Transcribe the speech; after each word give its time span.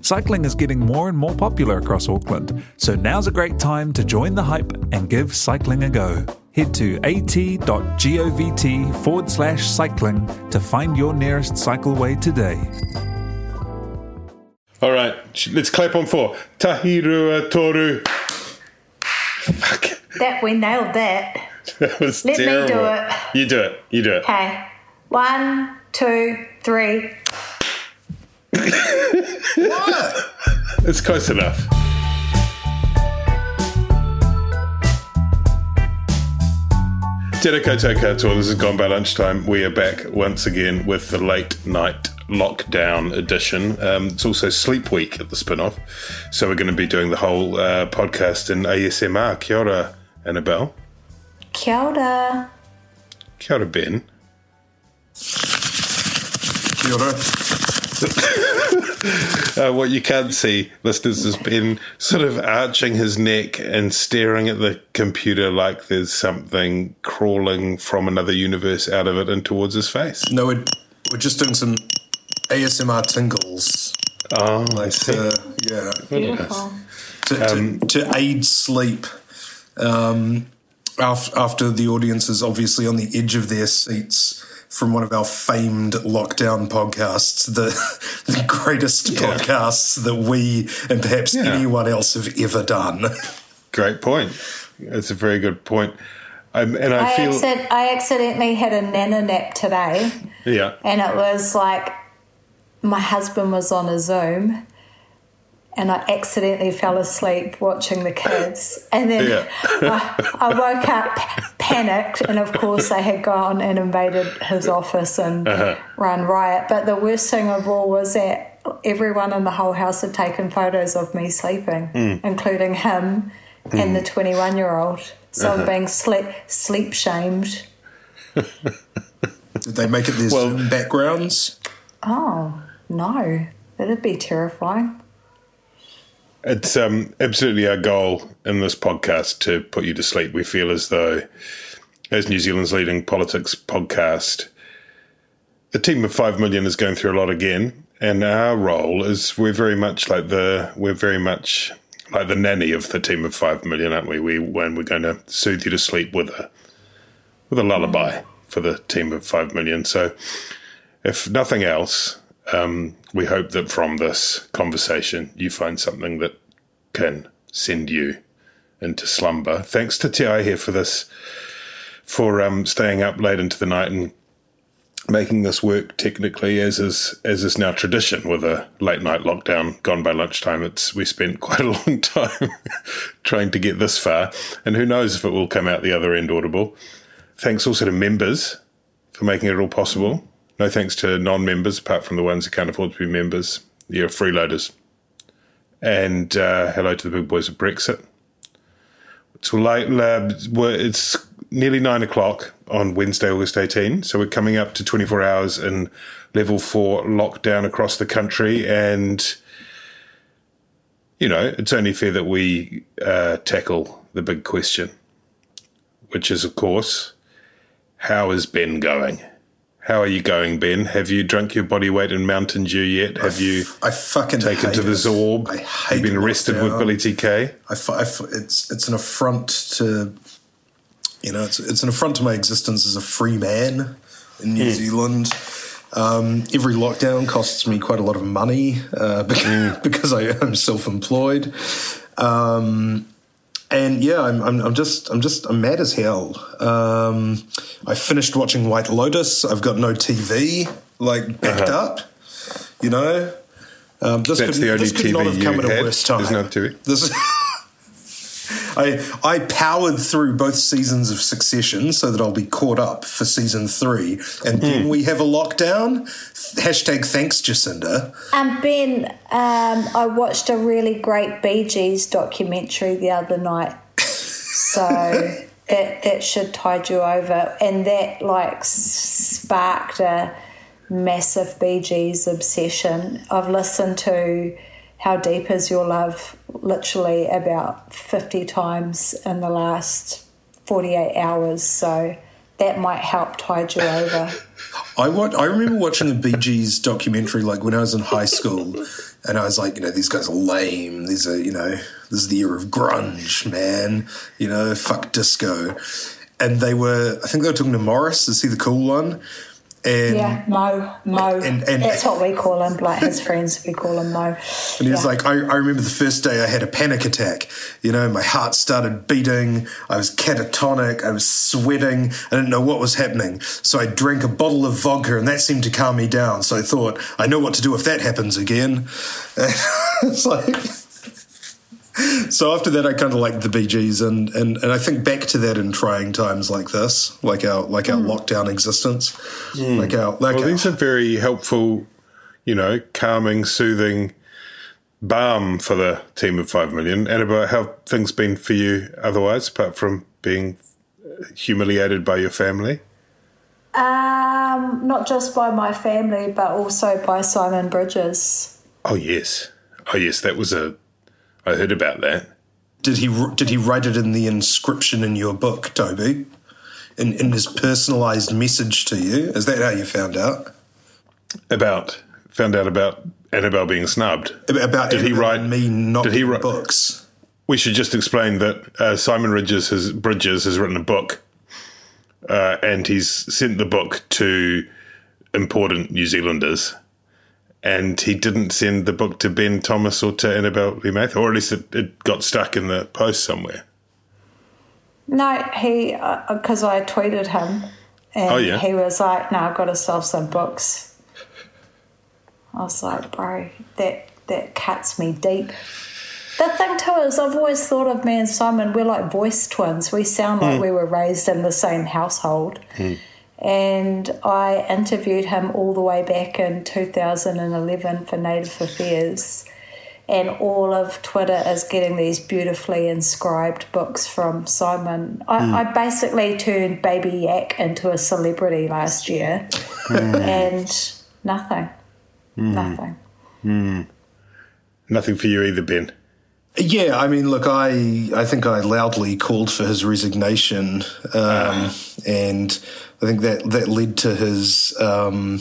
Cycling 0.00 0.44
is 0.44 0.54
getting 0.54 0.78
more 0.78 1.08
and 1.08 1.18
more 1.18 1.34
popular 1.34 1.78
across 1.78 2.08
Auckland, 2.08 2.62
so 2.76 2.94
now's 2.94 3.26
a 3.26 3.30
great 3.30 3.58
time 3.58 3.92
to 3.92 4.04
join 4.04 4.34
the 4.34 4.42
hype 4.42 4.72
and 4.92 5.10
give 5.10 5.34
cycling 5.34 5.82
a 5.84 5.90
go. 5.90 6.24
Head 6.52 6.72
to 6.74 6.96
at.govt 7.04 8.94
forward 9.04 9.30
slash 9.30 9.66
cycling 9.66 10.26
to 10.50 10.60
find 10.60 10.96
your 10.96 11.12
nearest 11.14 11.54
cycleway 11.54 12.20
today. 12.20 12.58
All 14.80 14.92
right, 14.92 15.14
let's 15.52 15.70
clap 15.70 15.96
on 15.96 16.06
four. 16.06 16.36
Tahi 16.58 17.00
rua 17.00 17.48
Toru. 17.48 18.02
Fuck. 19.00 20.00
That 20.18 20.42
we 20.42 20.54
nailed 20.54 20.94
that. 20.94 21.44
That 21.80 22.00
was 22.00 22.24
Let 22.24 22.38
me 22.38 22.44
do 22.44 22.80
it. 22.80 23.12
You 23.34 23.46
do 23.46 23.60
it. 23.60 23.84
You 23.90 24.02
do 24.02 24.12
it. 24.14 24.22
Okay. 24.22 24.66
One, 25.10 25.76
two, 25.92 26.46
three. 26.62 27.10
It's 30.88 31.02
close 31.02 31.28
enough. 31.28 31.58
Tēnā 37.42 37.60
koutou 37.60 37.92
katoa, 38.00 38.36
this 38.36 38.48
has 38.48 38.54
gone 38.54 38.78
by 38.78 38.86
lunchtime. 38.86 39.44
We 39.46 39.64
are 39.64 39.70
back 39.70 40.06
once 40.08 40.46
again 40.46 40.86
with 40.86 41.10
the 41.10 41.18
late 41.18 41.58
night 41.66 42.08
lockdown 42.30 43.12
edition. 43.14 43.78
Um, 43.82 44.06
it's 44.06 44.24
also 44.24 44.48
sleep 44.48 44.90
week 44.90 45.20
at 45.20 45.28
the 45.28 45.36
spin 45.36 45.60
off. 45.60 45.78
So 46.32 46.48
we're 46.48 46.54
going 46.54 46.68
to 46.68 46.72
be 46.72 46.86
doing 46.86 47.10
the 47.10 47.18
whole 47.18 47.60
uh, 47.60 47.84
podcast 47.90 48.48
in 48.48 48.62
ASMR. 48.62 49.38
Kia 49.40 49.58
ora, 49.58 49.94
Annabelle. 50.24 50.74
Kia 51.52 51.76
ora. 51.76 52.50
Kia 53.38 53.56
ora, 53.56 53.66
Ben. 53.66 54.04
Kia 56.80 56.94
ora. 56.94 58.54
Uh, 59.56 59.72
what 59.72 59.90
you 59.90 60.00
can't 60.00 60.32
see, 60.32 60.70
listeners, 60.84 61.24
is 61.24 61.36
Ben 61.36 61.80
sort 61.98 62.22
of 62.22 62.38
arching 62.38 62.94
his 62.94 63.18
neck 63.18 63.58
and 63.58 63.92
staring 63.92 64.48
at 64.48 64.58
the 64.58 64.80
computer 64.92 65.50
like 65.50 65.86
there's 65.86 66.12
something 66.12 66.94
crawling 67.02 67.76
from 67.76 68.06
another 68.06 68.32
universe 68.32 68.88
out 68.88 69.08
of 69.08 69.16
it 69.16 69.28
and 69.28 69.44
towards 69.44 69.74
his 69.74 69.88
face. 69.88 70.30
No, 70.30 70.46
we're, 70.46 70.64
we're 71.10 71.18
just 71.18 71.40
doing 71.40 71.54
some 71.54 71.74
ASMR 72.50 73.02
tingles. 73.02 73.92
Oh, 74.38 74.64
I 74.76 74.90
see. 74.90 75.18
Uh, 75.18 75.32
yeah. 75.68 75.90
Beautiful. 76.08 76.72
To, 77.26 77.34
to, 77.34 77.78
to 77.86 78.12
aid 78.16 78.44
sleep. 78.44 79.06
Um, 79.76 80.46
after 81.00 81.70
the 81.70 81.88
audience 81.88 82.28
is 82.28 82.42
obviously 82.42 82.86
on 82.86 82.96
the 82.96 83.08
edge 83.14 83.34
of 83.36 83.48
their 83.48 83.66
seats 83.66 84.44
from 84.68 84.92
one 84.92 85.02
of 85.02 85.12
our 85.12 85.24
famed 85.24 85.94
lockdown 85.94 86.68
podcasts, 86.68 87.46
the, 87.54 87.70
the 88.32 88.44
greatest 88.46 89.08
Yeah. 89.10 89.20
podcasts 89.20 90.02
that 90.04 90.14
we 90.16 90.68
and 90.90 91.00
perhaps 91.02 91.34
Yeah. 91.34 91.44
anyone 91.52 91.88
else 91.88 92.14
have 92.14 92.38
ever 92.38 92.62
done. 92.62 93.04
Great 93.72 94.00
point. 94.02 94.32
That's 94.78 95.10
a 95.10 95.14
very 95.14 95.38
good 95.38 95.64
point. 95.64 95.94
Um, 96.54 96.74
and 96.76 96.92
I, 96.94 97.12
I, 97.12 97.16
feel, 97.16 97.30
accident- 97.34 97.72
I 97.72 97.94
accidentally 97.94 98.54
had 98.54 98.72
a 98.72 98.82
nana 98.82 99.22
nap 99.22 99.54
today, 99.54 100.10
yeah, 100.46 100.74
and 100.82 101.00
it 101.00 101.14
was 101.14 101.54
like 101.54 101.92
my 102.80 102.98
husband 103.00 103.52
was 103.52 103.70
on 103.70 103.88
a 103.88 103.98
Zoom, 103.98 104.66
and 105.76 105.90
I 105.92 105.96
accidentally 106.08 106.70
fell 106.70 106.96
asleep 106.96 107.60
watching 107.60 108.02
the 108.02 108.12
kids. 108.12 108.88
And 108.90 109.10
then 109.10 109.28
Yeah. 109.28 109.48
I, 109.62 110.36
I 110.40 110.58
woke 110.58 110.88
up 110.88 111.57
panicked, 111.72 112.20
and 112.22 112.38
of 112.38 112.52
course, 112.52 112.88
they 112.88 113.02
had 113.02 113.22
gone 113.22 113.60
and 113.60 113.78
invaded 113.78 114.26
his 114.42 114.66
office 114.68 115.18
and 115.18 115.46
Uh-huh. 115.48 115.74
run 115.96 116.22
riot. 116.22 116.64
But 116.68 116.86
the 116.86 116.96
worst 116.96 117.30
thing 117.30 117.48
of 117.48 117.68
all 117.68 117.88
was 117.88 118.14
that 118.14 118.60
everyone 118.84 119.32
in 119.32 119.44
the 119.44 119.50
whole 119.60 119.72
house 119.74 120.00
had 120.02 120.14
taken 120.14 120.50
photos 120.50 120.96
of 120.96 121.14
me 121.14 121.28
sleeping, 121.30 121.88
Hmm. 121.92 122.14
including 122.26 122.74
him 122.74 123.30
and 123.72 123.94
the 123.94 124.02
21 124.02 124.56
year 124.56 124.76
old. 124.78 125.00
So 125.30 125.48
Uh-huh. 125.50 125.60
I'm 125.60 125.66
being 125.66 125.88
sleep, 125.88 126.26
sleep 126.46 126.92
shamed. 126.94 127.66
Did 128.34 129.74
they 129.76 129.86
make 129.86 130.08
it 130.08 130.12
their 130.12 130.30
Well- 130.30 130.50
Zoom 130.56 130.68
backgrounds? 130.68 131.58
Oh, 132.02 132.54
no. 132.88 133.46
That'd 133.76 134.02
be 134.02 134.16
terrifying. 134.16 135.00
It's 136.44 136.76
um, 136.76 137.14
absolutely 137.20 137.66
our 137.66 137.76
goal 137.76 138.30
in 138.44 138.60
this 138.60 138.74
podcast 138.74 139.40
to 139.40 139.62
put 139.62 139.84
you 139.84 139.94
to 139.94 140.02
sleep. 140.02 140.32
We 140.32 140.44
feel 140.44 140.70
as 140.70 140.88
though, 140.88 141.22
as 142.10 142.28
New 142.28 142.38
Zealand's 142.38 142.72
leading 142.72 143.04
politics 143.04 143.54
podcast, 143.54 144.48
the 145.72 145.78
team 145.78 146.04
of 146.04 146.14
five 146.14 146.38
million 146.40 146.64
is 146.64 146.76
going 146.76 146.94
through 146.94 147.12
a 147.12 147.18
lot 147.18 147.30
again, 147.30 147.84
and 148.00 148.22
our 148.22 148.56
role 148.56 149.04
is 149.04 149.36
we're 149.36 149.52
very 149.52 149.76
much 149.76 150.08
like 150.08 150.28
the 150.28 150.72
we're 150.76 150.94
very 150.94 151.18
much 151.18 151.72
like 152.10 152.28
the 152.28 152.36
nanny 152.36 152.72
of 152.72 152.88
the 152.88 153.00
team 153.00 153.24
of 153.24 153.34
five 153.34 153.64
million, 153.64 153.92
aren't 153.92 154.08
we? 154.08 154.20
We 154.20 154.38
when 154.38 154.74
we're 154.74 154.84
going 154.84 155.02
to 155.02 155.20
soothe 155.26 155.64
you 155.64 155.70
to 155.70 155.78
sleep 155.78 156.14
with 156.14 156.30
a 156.30 156.50
with 157.50 157.58
a 157.58 157.64
lullaby 157.64 158.22
for 158.46 158.60
the 158.60 158.78
team 158.88 159.12
of 159.12 159.26
five 159.26 159.54
million. 159.54 159.84
So, 159.84 160.14
if 161.04 161.28
nothing 161.28 161.64
else, 161.64 162.18
um, 162.52 162.96
we 163.12 163.26
hope 163.26 163.50
that 163.50 163.70
from 163.70 163.96
this 163.96 164.48
conversation 164.52 165.32
you 165.36 165.50
find 165.50 165.78
something 165.78 166.18
that 166.18 166.40
can 166.92 167.28
send 167.52 167.90
you 167.90 168.18
into 168.80 169.06
slumber. 169.06 169.62
Thanks 169.62 169.98
to 169.98 170.08
Ti 170.08 170.42
here 170.44 170.56
for 170.56 170.70
this, 170.70 171.10
for 172.04 172.40
um, 172.40 172.66
staying 172.66 173.02
up 173.02 173.20
late 173.20 173.40
into 173.40 173.58
the 173.58 173.66
night 173.66 173.90
and 173.90 174.12
making 175.08 175.42
this 175.42 175.62
work 175.62 175.96
technically, 175.96 176.60
as 176.60 176.78
is 176.78 177.18
as 177.24 177.42
is 177.42 177.58
now 177.58 177.72
tradition 177.72 178.28
with 178.28 178.44
a 178.44 178.68
late 178.80 179.02
night 179.02 179.22
lockdown 179.22 179.82
gone 179.82 180.02
by 180.02 180.12
lunchtime. 180.12 180.62
It's 180.62 180.94
we 180.94 181.04
spent 181.04 181.40
quite 181.40 181.60
a 181.60 181.72
long 181.72 182.00
time 182.00 182.50
trying 183.22 183.50
to 183.52 183.58
get 183.58 183.78
this 183.78 183.98
far, 183.98 184.30
and 184.64 184.76
who 184.76 184.86
knows 184.86 185.16
if 185.16 185.24
it 185.24 185.30
will 185.30 185.48
come 185.48 185.68
out 185.68 185.82
the 185.82 185.96
other 185.96 186.14
end 186.14 186.30
audible. 186.30 186.76
Thanks 187.36 187.66
also 187.66 187.84
to 187.84 187.92
members 187.92 188.56
for 189.12 189.24
making 189.24 189.48
it 189.48 189.58
all 189.58 189.68
possible. 189.68 190.27
No 190.58 190.68
thanks 190.68 190.96
to 190.96 191.18
non-members, 191.18 191.78
apart 191.78 192.04
from 192.04 192.16
the 192.16 192.22
ones 192.22 192.44
who 192.44 192.50
can't 192.50 192.68
afford 192.68 192.92
to 192.92 192.98
be 192.98 193.06
members. 193.06 193.60
You're 193.88 194.08
freeloaders. 194.08 194.72
And 195.80 196.36
uh, 196.36 196.72
hello 196.72 196.96
to 196.96 197.08
the 197.08 197.18
big 197.18 197.28
boys 197.28 197.48
of 197.48 197.56
Brexit. 197.56 198.04
It's 199.36 199.52
late. 199.52 199.88
Uh, 199.88 200.30
it's 200.30 201.16
nearly 201.52 201.78
nine 201.78 202.02
o'clock 202.02 202.54
on 202.66 202.94
Wednesday, 202.94 203.30
August 203.30 203.56
18. 203.56 204.02
So 204.02 204.18
we're 204.18 204.26
coming 204.26 204.56
up 204.56 204.74
to 204.74 204.84
24 204.84 205.22
hours 205.22 205.58
in 205.60 205.90
level 206.34 206.58
four 206.58 207.04
lockdown 207.04 207.64
across 207.64 207.96
the 207.96 208.06
country. 208.06 208.68
And, 208.68 209.36
you 211.20 211.28
know, 211.28 211.54
it's 211.56 211.72
only 211.72 211.92
fair 211.92 212.10
that 212.10 212.24
we 212.24 212.82
uh, 213.00 213.36
tackle 213.38 214.04
the 214.12 214.22
big 214.22 214.42
question, 214.42 214.90
which 216.08 216.32
is, 216.32 216.44
of 216.44 216.56
course, 216.56 217.12
how 217.98 218.32
is 218.32 218.44
Ben 218.44 218.80
going? 218.80 219.20
How 219.88 220.02
are 220.02 220.06
you 220.06 220.20
going, 220.20 220.60
Ben? 220.60 220.84
Have 220.84 221.08
you 221.08 221.24
drunk 221.24 221.54
your 221.54 221.64
body 221.64 221.88
weight 221.88 222.12
in 222.12 222.26
Mountain 222.26 222.64
Dew 222.64 222.82
yet? 222.82 223.16
Have 223.16 223.40
you 223.40 223.64
I 223.82 223.90
fucking 223.90 224.40
taken 224.40 224.70
to 224.74 224.82
the. 224.82 224.92
Zorb? 224.92 225.48
I 225.48 225.56
hate 225.56 225.94
You've 225.94 226.02
been 226.02 226.16
arrested 226.16 226.62
with. 226.62 226.78
Billy 226.78 226.96
TK? 226.96 227.54
I, 227.70 227.72
f- 227.72 227.88
I 227.88 228.02
f- 228.02 228.20
it's 228.30 228.70
it's 228.70 228.86
an 228.86 228.92
affront 228.92 229.48
to 229.78 230.12
you 231.22 231.32
know 231.32 231.42
it's 231.42 231.58
it's 231.58 231.82
an 231.82 231.88
affront 231.88 232.16
to 232.16 232.22
my 232.22 232.34
existence 232.34 232.84
as 232.84 232.96
a 232.96 233.00
free 233.00 233.38
man 233.38 233.96
in 234.42 234.52
New 234.52 234.70
Zealand. 234.72 235.32
Um, 235.94 236.44
every 236.52 236.74
lockdown 236.74 237.26
costs 237.26 237.66
me 237.66 237.78
quite 237.78 237.98
a 237.98 238.02
lot 238.02 238.14
of 238.16 238.22
money 238.22 238.82
uh, 238.94 239.22
because, 239.32 239.78
because 239.78 240.12
I 240.12 240.24
am 240.24 240.54
self-employed, 240.54 241.54
um, 242.18 243.08
and 243.70 244.02
yeah, 244.02 244.20
I'm, 244.20 244.42
I'm 244.42 244.60
I'm 244.60 244.74
just 244.74 245.10
I'm 245.10 245.20
just 245.20 245.46
I'm 245.46 245.60
mad 245.60 245.80
as 245.80 245.92
hell. 245.92 246.34
Um, 246.60 247.42
I 247.86 247.94
finished 247.94 248.36
watching 248.36 248.68
White 248.68 248.88
Lotus. 248.88 249.44
I've 249.44 249.62
got 249.62 249.76
no 249.76 249.92
TV 249.92 250.70
like 250.98 251.40
backed 251.40 251.68
up. 251.68 252.00
You 252.80 252.90
know, 252.90 253.32
um, 254.00 254.22
this 254.22 254.38
That's 254.38 254.58
could, 254.58 254.62
the 254.62 254.72
only 254.72 254.84
this 254.84 254.92
could 254.92 255.12
not 255.12 255.26
TV 255.26 255.32
have 255.32 255.42
come 255.42 255.54
you 255.56 255.70
at 255.70 255.80
a 255.80 255.82
worse 255.82 256.02
time. 256.02 256.18
There's 256.18 256.30
no 256.30 256.44
TV? 256.44 256.82
This, 256.84 257.12
I 258.76 259.04
I 259.22 259.38
powered 259.40 259.98
through 259.98 260.36
both 260.36 260.54
seasons 260.54 261.10
of 261.10 261.20
Succession 261.20 261.92
so 261.92 262.10
that 262.10 262.20
I'll 262.20 262.32
be 262.32 262.46
caught 262.46 262.78
up 262.78 263.04
for 263.04 263.24
season 263.24 263.68
three, 263.68 264.20
and 264.44 264.60
then 264.60 264.88
we 264.88 265.04
have 265.04 265.20
a 265.20 265.24
lockdown. 265.24 266.06
Hashtag 266.56 267.04
thanks, 267.04 267.40
Jacinda. 267.40 268.14
And 268.32 268.60
Ben, 268.62 269.06
um, 269.30 269.84
I 269.94 270.06
watched 270.06 270.50
a 270.50 270.56
really 270.56 270.98
great 270.98 271.42
Bee 271.42 271.64
Gees 271.64 272.06
documentary 272.06 272.96
the 272.96 273.10
other 273.10 273.38
night. 273.38 273.76
So 273.98 274.80
that 275.68 276.02
that 276.02 276.22
should 276.22 276.54
tide 276.54 276.88
you 276.88 277.00
over. 277.00 277.56
And 277.60 277.86
that 277.86 278.22
like 278.22 278.64
sparked 278.64 280.00
a 280.00 280.34
massive 280.90 281.58
Bee 281.60 281.80
Gees 281.80 282.26
obsession. 282.26 283.24
I've 283.30 283.48
listened 283.48 283.98
to 283.98 284.56
How 284.98 285.16
Deep 285.16 285.50
Is 285.50 285.70
Your 285.70 285.86
Love 285.86 286.36
literally 286.52 287.26
about 287.28 287.94
50 287.94 288.44
times 288.44 289.14
in 289.24 289.40
the 289.40 289.50
last 289.50 290.26
48 290.66 291.16
hours. 291.16 291.62
So 291.62 292.16
that 292.58 292.78
might 292.78 293.00
help 293.00 293.36
tide 293.36 293.74
you 293.74 293.82
over. 293.82 294.32
I 294.98 295.08
wa- 295.08 295.30
I 295.38 295.44
remember 295.44 295.78
watching 295.78 296.08
the 296.08 296.14
Bee 296.14 296.36
Gees 296.36 296.80
documentary 296.80 297.42
like 297.42 297.62
when 297.62 297.72
I 297.74 297.78
was 297.78 297.94
in 297.94 298.00
high 298.00 298.24
school, 298.24 298.84
and 299.24 299.38
I 299.38 299.44
was 299.44 299.56
like, 299.56 299.76
you 299.76 299.82
know, 299.82 299.90
these 299.92 300.08
guys 300.08 300.28
are 300.28 300.34
lame. 300.34 301.06
These 301.06 301.26
are, 301.26 301.38
you 301.38 301.52
know, 301.52 301.70
this 301.70 302.10
is 302.10 302.28
the 302.28 302.36
year 302.36 302.56
of 302.56 302.64
grunge, 302.64 303.48
man. 303.48 304.08
You 304.38 304.48
know, 304.48 304.74
fuck 304.74 305.12
disco. 305.12 305.76
And 306.40 306.60
they 306.60 306.74
were, 306.74 307.18
I 307.22 307.28
think 307.28 307.42
they 307.44 307.50
were 307.50 307.56
talking 307.56 307.72
to 307.72 307.78
Maurice. 307.78 308.28
Is 308.28 308.42
he 308.42 308.48
the 308.48 308.56
cool 308.56 308.86
one? 308.86 309.20
And 309.88 310.16
Yeah, 310.16 310.44
Mo, 310.46 310.94
Mo. 311.04 311.36
And- 311.40 311.62
and- 311.64 311.82
That's 311.82 312.04
what 312.04 312.20
we 312.20 312.32
call 312.34 312.62
him. 312.62 312.76
Like 312.76 313.00
his 313.00 313.20
friends, 313.20 313.64
we 313.66 313.72
call 313.72 313.98
him 313.98 314.12
Mo. 314.12 314.36
And 314.78 314.86
he 314.86 314.90
was 314.90 315.04
like, 315.04 315.24
I, 315.24 315.30
I 315.32 315.54
remember 315.56 315.80
the 315.80 315.88
first 315.90 316.24
day 316.24 316.42
I 316.42 316.46
had 316.46 316.62
a 316.62 316.66
panic 316.66 317.04
attack. 317.04 317.48
You 317.82 317.92
know, 317.92 318.08
my 318.08 318.22
heart 318.22 318.54
started 318.54 319.06
beating. 319.06 319.66
I 319.88 319.96
was 319.96 320.14
catatonic. 320.14 321.02
I 321.04 321.10
was 321.10 321.26
sweating. 321.26 322.12
I 322.30 322.36
didn't 322.36 322.50
know 322.50 322.60
what 322.60 322.80
was 322.80 322.96
happening. 322.96 323.40
So 323.40 323.78
I 323.78 323.86
drank 323.86 324.22
a 324.24 324.28
bottle 324.28 324.66
of 324.66 324.74
vodka 324.74 325.16
and 325.18 325.26
that 325.28 325.40
seemed 325.40 325.64
to 325.64 325.70
calm 325.70 325.96
me 325.96 326.06
down. 326.06 326.42
So 326.42 326.56
I 326.56 326.62
thought, 326.62 326.98
I 327.18 327.26
know 327.26 327.38
what 327.38 327.54
to 327.54 327.62
do 327.62 327.74
if 327.74 327.84
that 327.84 328.00
happens 328.00 328.36
again. 328.36 328.88
it's 329.36 330.26
like. 330.26 330.54
So 332.30 332.54
after 332.54 332.70
that, 332.70 332.86
I 332.86 332.92
kind 332.92 333.12
of 333.12 333.18
liked 333.18 333.40
the 333.40 333.48
Bee 333.48 333.66
Gees, 333.66 334.00
and, 334.00 334.28
and, 334.30 334.56
and 334.58 334.70
I 334.70 334.78
think 334.78 335.04
back 335.04 335.22
to 335.28 335.38
that 335.38 335.58
in 335.58 335.72
trying 335.72 336.12
times 336.12 336.50
like 336.50 336.70
this, 336.70 337.22
like 337.24 337.44
our 337.44 337.62
like 337.62 337.88
our 337.88 337.96
lockdown 337.96 338.48
existence, 338.48 339.18
like 339.56 339.94
our 339.94 340.12
like 340.12 340.36
Well, 340.36 340.44
our, 340.44 340.48
these 340.48 340.66
are 340.66 340.70
very 340.70 341.16
helpful, 341.16 341.86
you 342.44 342.54
know, 342.54 342.80
calming, 342.92 343.44
soothing 343.44 344.12
balm 345.00 345.58
for 345.58 345.74
the 345.74 346.02
team 346.14 346.38
of 346.38 346.50
5 346.50 346.72
million. 346.72 347.06
And 347.06 347.22
about 347.22 347.48
how 347.48 347.74
things 347.86 348.12
been 348.12 348.36
for 348.36 348.52
you 348.52 348.94
otherwise, 349.02 349.48
apart 349.48 349.76
from 349.76 350.04
being 350.22 350.58
humiliated 351.34 352.04
by 352.04 352.16
your 352.16 352.30
family? 352.30 352.80
Um, 353.74 354.86
not 354.86 355.06
just 355.06 355.34
by 355.34 355.50
my 355.50 355.72
family, 355.72 356.32
but 356.32 356.50
also 356.50 357.04
by 357.04 357.20
Simon 357.20 357.68
Bridges. 357.68 358.62
Oh, 358.84 358.94
yes. 358.94 359.52
Oh, 359.92 359.96
yes, 359.96 360.20
that 360.22 360.36
was 360.36 360.52
a. 360.52 360.76
I 361.48 361.56
heard 361.56 361.72
about 361.72 362.00
that. 362.02 362.26
Did 362.82 362.98
he 362.98 363.08
did 363.34 363.48
he 363.50 363.56
write 363.56 363.86
it 363.86 363.96
in 363.96 364.12
the 364.12 364.26
inscription 364.26 365.02
in 365.02 365.16
your 365.16 365.34
book, 365.34 365.72
Toby? 365.74 366.26
In 366.96 367.12
in 367.14 367.32
his 367.32 367.46
personalized 367.46 368.34
message 368.34 368.84
to 368.86 368.96
you? 368.96 369.30
Is 369.34 369.46
that 369.46 369.58
how 369.58 369.70
you 369.70 369.84
found 369.84 370.16
out 370.16 370.54
About. 371.50 372.02
Found 372.30 372.54
out 372.54 372.66
about 372.66 373.02
Annabelle 373.32 373.66
being 373.66 373.86
snubbed. 373.86 374.32
about 374.48 374.90
Did 374.90 375.02
he 375.02 375.12
write- 375.12 375.42
me 375.42 375.68
not 375.68 376.04
did 376.04 376.14
he 376.14 376.22
write- 376.24 376.40
books? 376.42 377.06
We 377.46 377.56
should 377.56 377.74
just 377.74 377.94
explain 377.94 378.38
that 378.38 378.56
uh, 378.78 378.96
Simon 378.96 379.30
Ridges 379.30 379.70
has, 379.70 379.90
Bridges 379.92 380.44
has 380.44 380.58
written 380.58 380.76
a 380.76 380.82
book, 380.84 381.22
uh, 382.28 382.58
and 382.62 382.86
he's 382.86 383.08
sent 383.34 383.56
the 383.56 383.64
book 383.64 384.02
to 384.10 384.66
important 385.32 385.90
New 385.90 386.04
Zealanders, 386.06 386.74
and 387.62 388.00
he 388.00 388.14
didn't 388.14 388.50
send 388.50 388.86
the 388.86 388.92
book 388.92 389.18
to 389.20 389.30
Ben 389.30 389.60
Thomas 389.60 390.02
or 390.02 390.12
to 390.12 390.36
Annabelle 390.36 390.76
Lee 390.84 390.90
Mather, 390.90 391.18
or 391.18 391.28
at 391.28 391.34
least 391.34 391.52
it, 391.52 391.74
it 391.74 391.98
got 392.04 392.22
stuck 392.22 392.56
in 392.56 392.68
the 392.68 392.84
post 392.86 393.24
somewhere. 393.24 393.64
No, 395.06 395.42
he 395.54 395.94
uh, 395.94 396.34
because 396.34 396.62
I 396.62 396.82
tweeted 396.82 397.26
him, 397.26 397.64
and 398.14 398.30
Oh, 398.34 398.36
yeah. 398.36 398.58
he 398.58 398.74
was 398.74 399.00
like, 399.00 399.32
"No, 399.32 399.38
I've 399.38 399.56
got 399.56 399.66
to 399.66 399.74
sell 399.74 400.02
some 400.02 400.28
books." 400.28 400.96
I 402.54 402.62
was 402.62 402.82
like, 402.82 403.10
"Bro, 403.10 403.48
that 403.76 404.08
that 404.26 404.54
cuts 404.54 404.98
me 404.98 405.12
deep." 405.12 405.50
The 406.38 406.48
thing 406.50 406.78
too 406.78 406.92
is, 407.00 407.18
I've 407.18 407.34
always 407.34 407.66
thought 407.66 407.88
of 407.88 408.04
me 408.04 408.20
and 408.20 408.28
Simon. 408.28 408.72
We're 408.72 408.84
like 408.84 409.10
voice 409.10 409.48
twins. 409.48 409.90
We 409.90 410.04
sound 410.04 410.40
like 410.40 410.56
hmm. 410.56 410.62
we 410.62 410.70
were 410.70 410.86
raised 410.86 411.28
in 411.28 411.42
the 411.42 411.50
same 411.50 411.84
household. 411.84 412.60
Hmm. 412.76 412.94
And 413.40 414.10
I 414.24 414.66
interviewed 414.68 415.24
him 415.24 415.52
all 415.52 415.72
the 415.72 415.80
way 415.80 416.02
back 416.02 416.40
in 416.40 416.64
2011 416.64 418.06
for 418.06 418.16
Native 418.16 418.60
Affairs. 418.60 419.44
And 420.08 420.30
all 420.30 420.72
of 420.72 421.00
Twitter 421.02 421.42
is 421.46 421.64
getting 421.64 421.96
these 421.96 422.18
beautifully 422.18 422.88
inscribed 422.88 423.70
books 423.72 424.06
from 424.06 424.46
Simon. 424.46 425.22
I, 425.28 425.44
hmm. 425.44 425.54
I 425.54 425.72
basically 425.72 426.38
turned 426.38 426.80
Baby 426.80 427.10
Yak 427.10 427.60
into 427.60 427.90
a 427.90 427.98
celebrity 427.98 428.68
last 428.68 429.10
year, 429.10 429.48
hmm. 429.86 430.14
and 430.14 430.92
nothing, 431.24 431.68
hmm. 432.36 432.54
nothing. 432.54 432.96
Nothing 434.88 435.16
for 435.16 435.26
you 435.26 435.42
either, 435.42 435.60
Ben. 435.62 435.92
Yeah, 436.58 436.98
I 436.98 437.06
mean, 437.06 437.30
look, 437.30 437.46
I 437.46 438.10
I 438.14 438.24
think 438.24 438.44
I 438.44 438.60
loudly 438.60 439.16
called 439.16 439.50
for 439.50 439.64
his 439.64 439.84
resignation, 439.84 440.82
um, 441.14 441.70
and 442.06 442.58
I 443.00 443.06
think 443.06 443.20
that 443.20 443.48
that 443.50 443.68
led 443.68 443.96
to 443.98 444.14
his 444.14 444.78
um, 444.80 445.40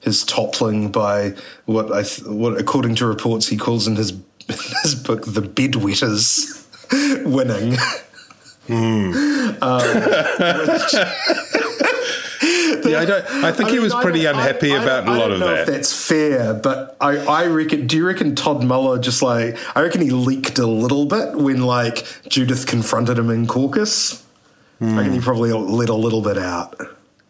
his 0.00 0.22
toppling 0.24 0.92
by 0.92 1.34
what 1.64 1.90
I 1.92 2.02
th- 2.02 2.28
what 2.28 2.60
according 2.60 2.94
to 2.96 3.06
reports 3.06 3.48
he 3.48 3.56
calls 3.56 3.86
in 3.86 3.96
his 3.96 4.12
his 4.82 4.94
book 4.94 5.24
the 5.24 5.40
bedwetters 5.40 6.66
winning. 7.24 7.76
Yeah, 12.84 13.00
I 13.00 13.04
don't. 13.04 13.24
I 13.44 13.52
think 13.52 13.68
he 13.70 13.76
mean, 13.76 13.84
was 13.84 13.94
pretty 13.94 14.22
don't- 14.22 14.34
unhappy 14.36 14.72
I- 14.72 14.78
I 14.78 14.82
about 14.82 15.04
don't- 15.06 15.16
a 15.16 15.18
lot 15.18 15.24
I 15.26 15.28
don't 15.28 15.32
of 15.34 15.40
know 15.40 15.54
If 15.54 15.66
that. 15.66 15.72
that's 15.72 15.92
fair, 16.08 16.54
but 16.54 16.96
I, 17.00 17.16
I 17.18 17.46
reckon. 17.46 17.86
Do 17.86 17.96
you 17.96 18.06
reckon 18.06 18.34
Todd 18.34 18.62
Muller 18.64 18.98
just 18.98 19.22
like? 19.22 19.56
I 19.76 19.80
reckon 19.82 20.00
he 20.00 20.10
leaked 20.10 20.58
a 20.58 20.66
little 20.66 21.06
bit 21.06 21.34
when 21.36 21.62
like 21.62 22.06
Judith 22.28 22.66
confronted 22.66 23.18
him 23.18 23.30
in 23.30 23.46
caucus. 23.46 24.22
I 24.80 24.96
reckon 24.96 25.12
he 25.14 25.20
probably 25.20 25.50
let 25.52 25.88
a 25.88 25.94
little 25.94 26.20
bit 26.20 26.36
out, 26.36 26.74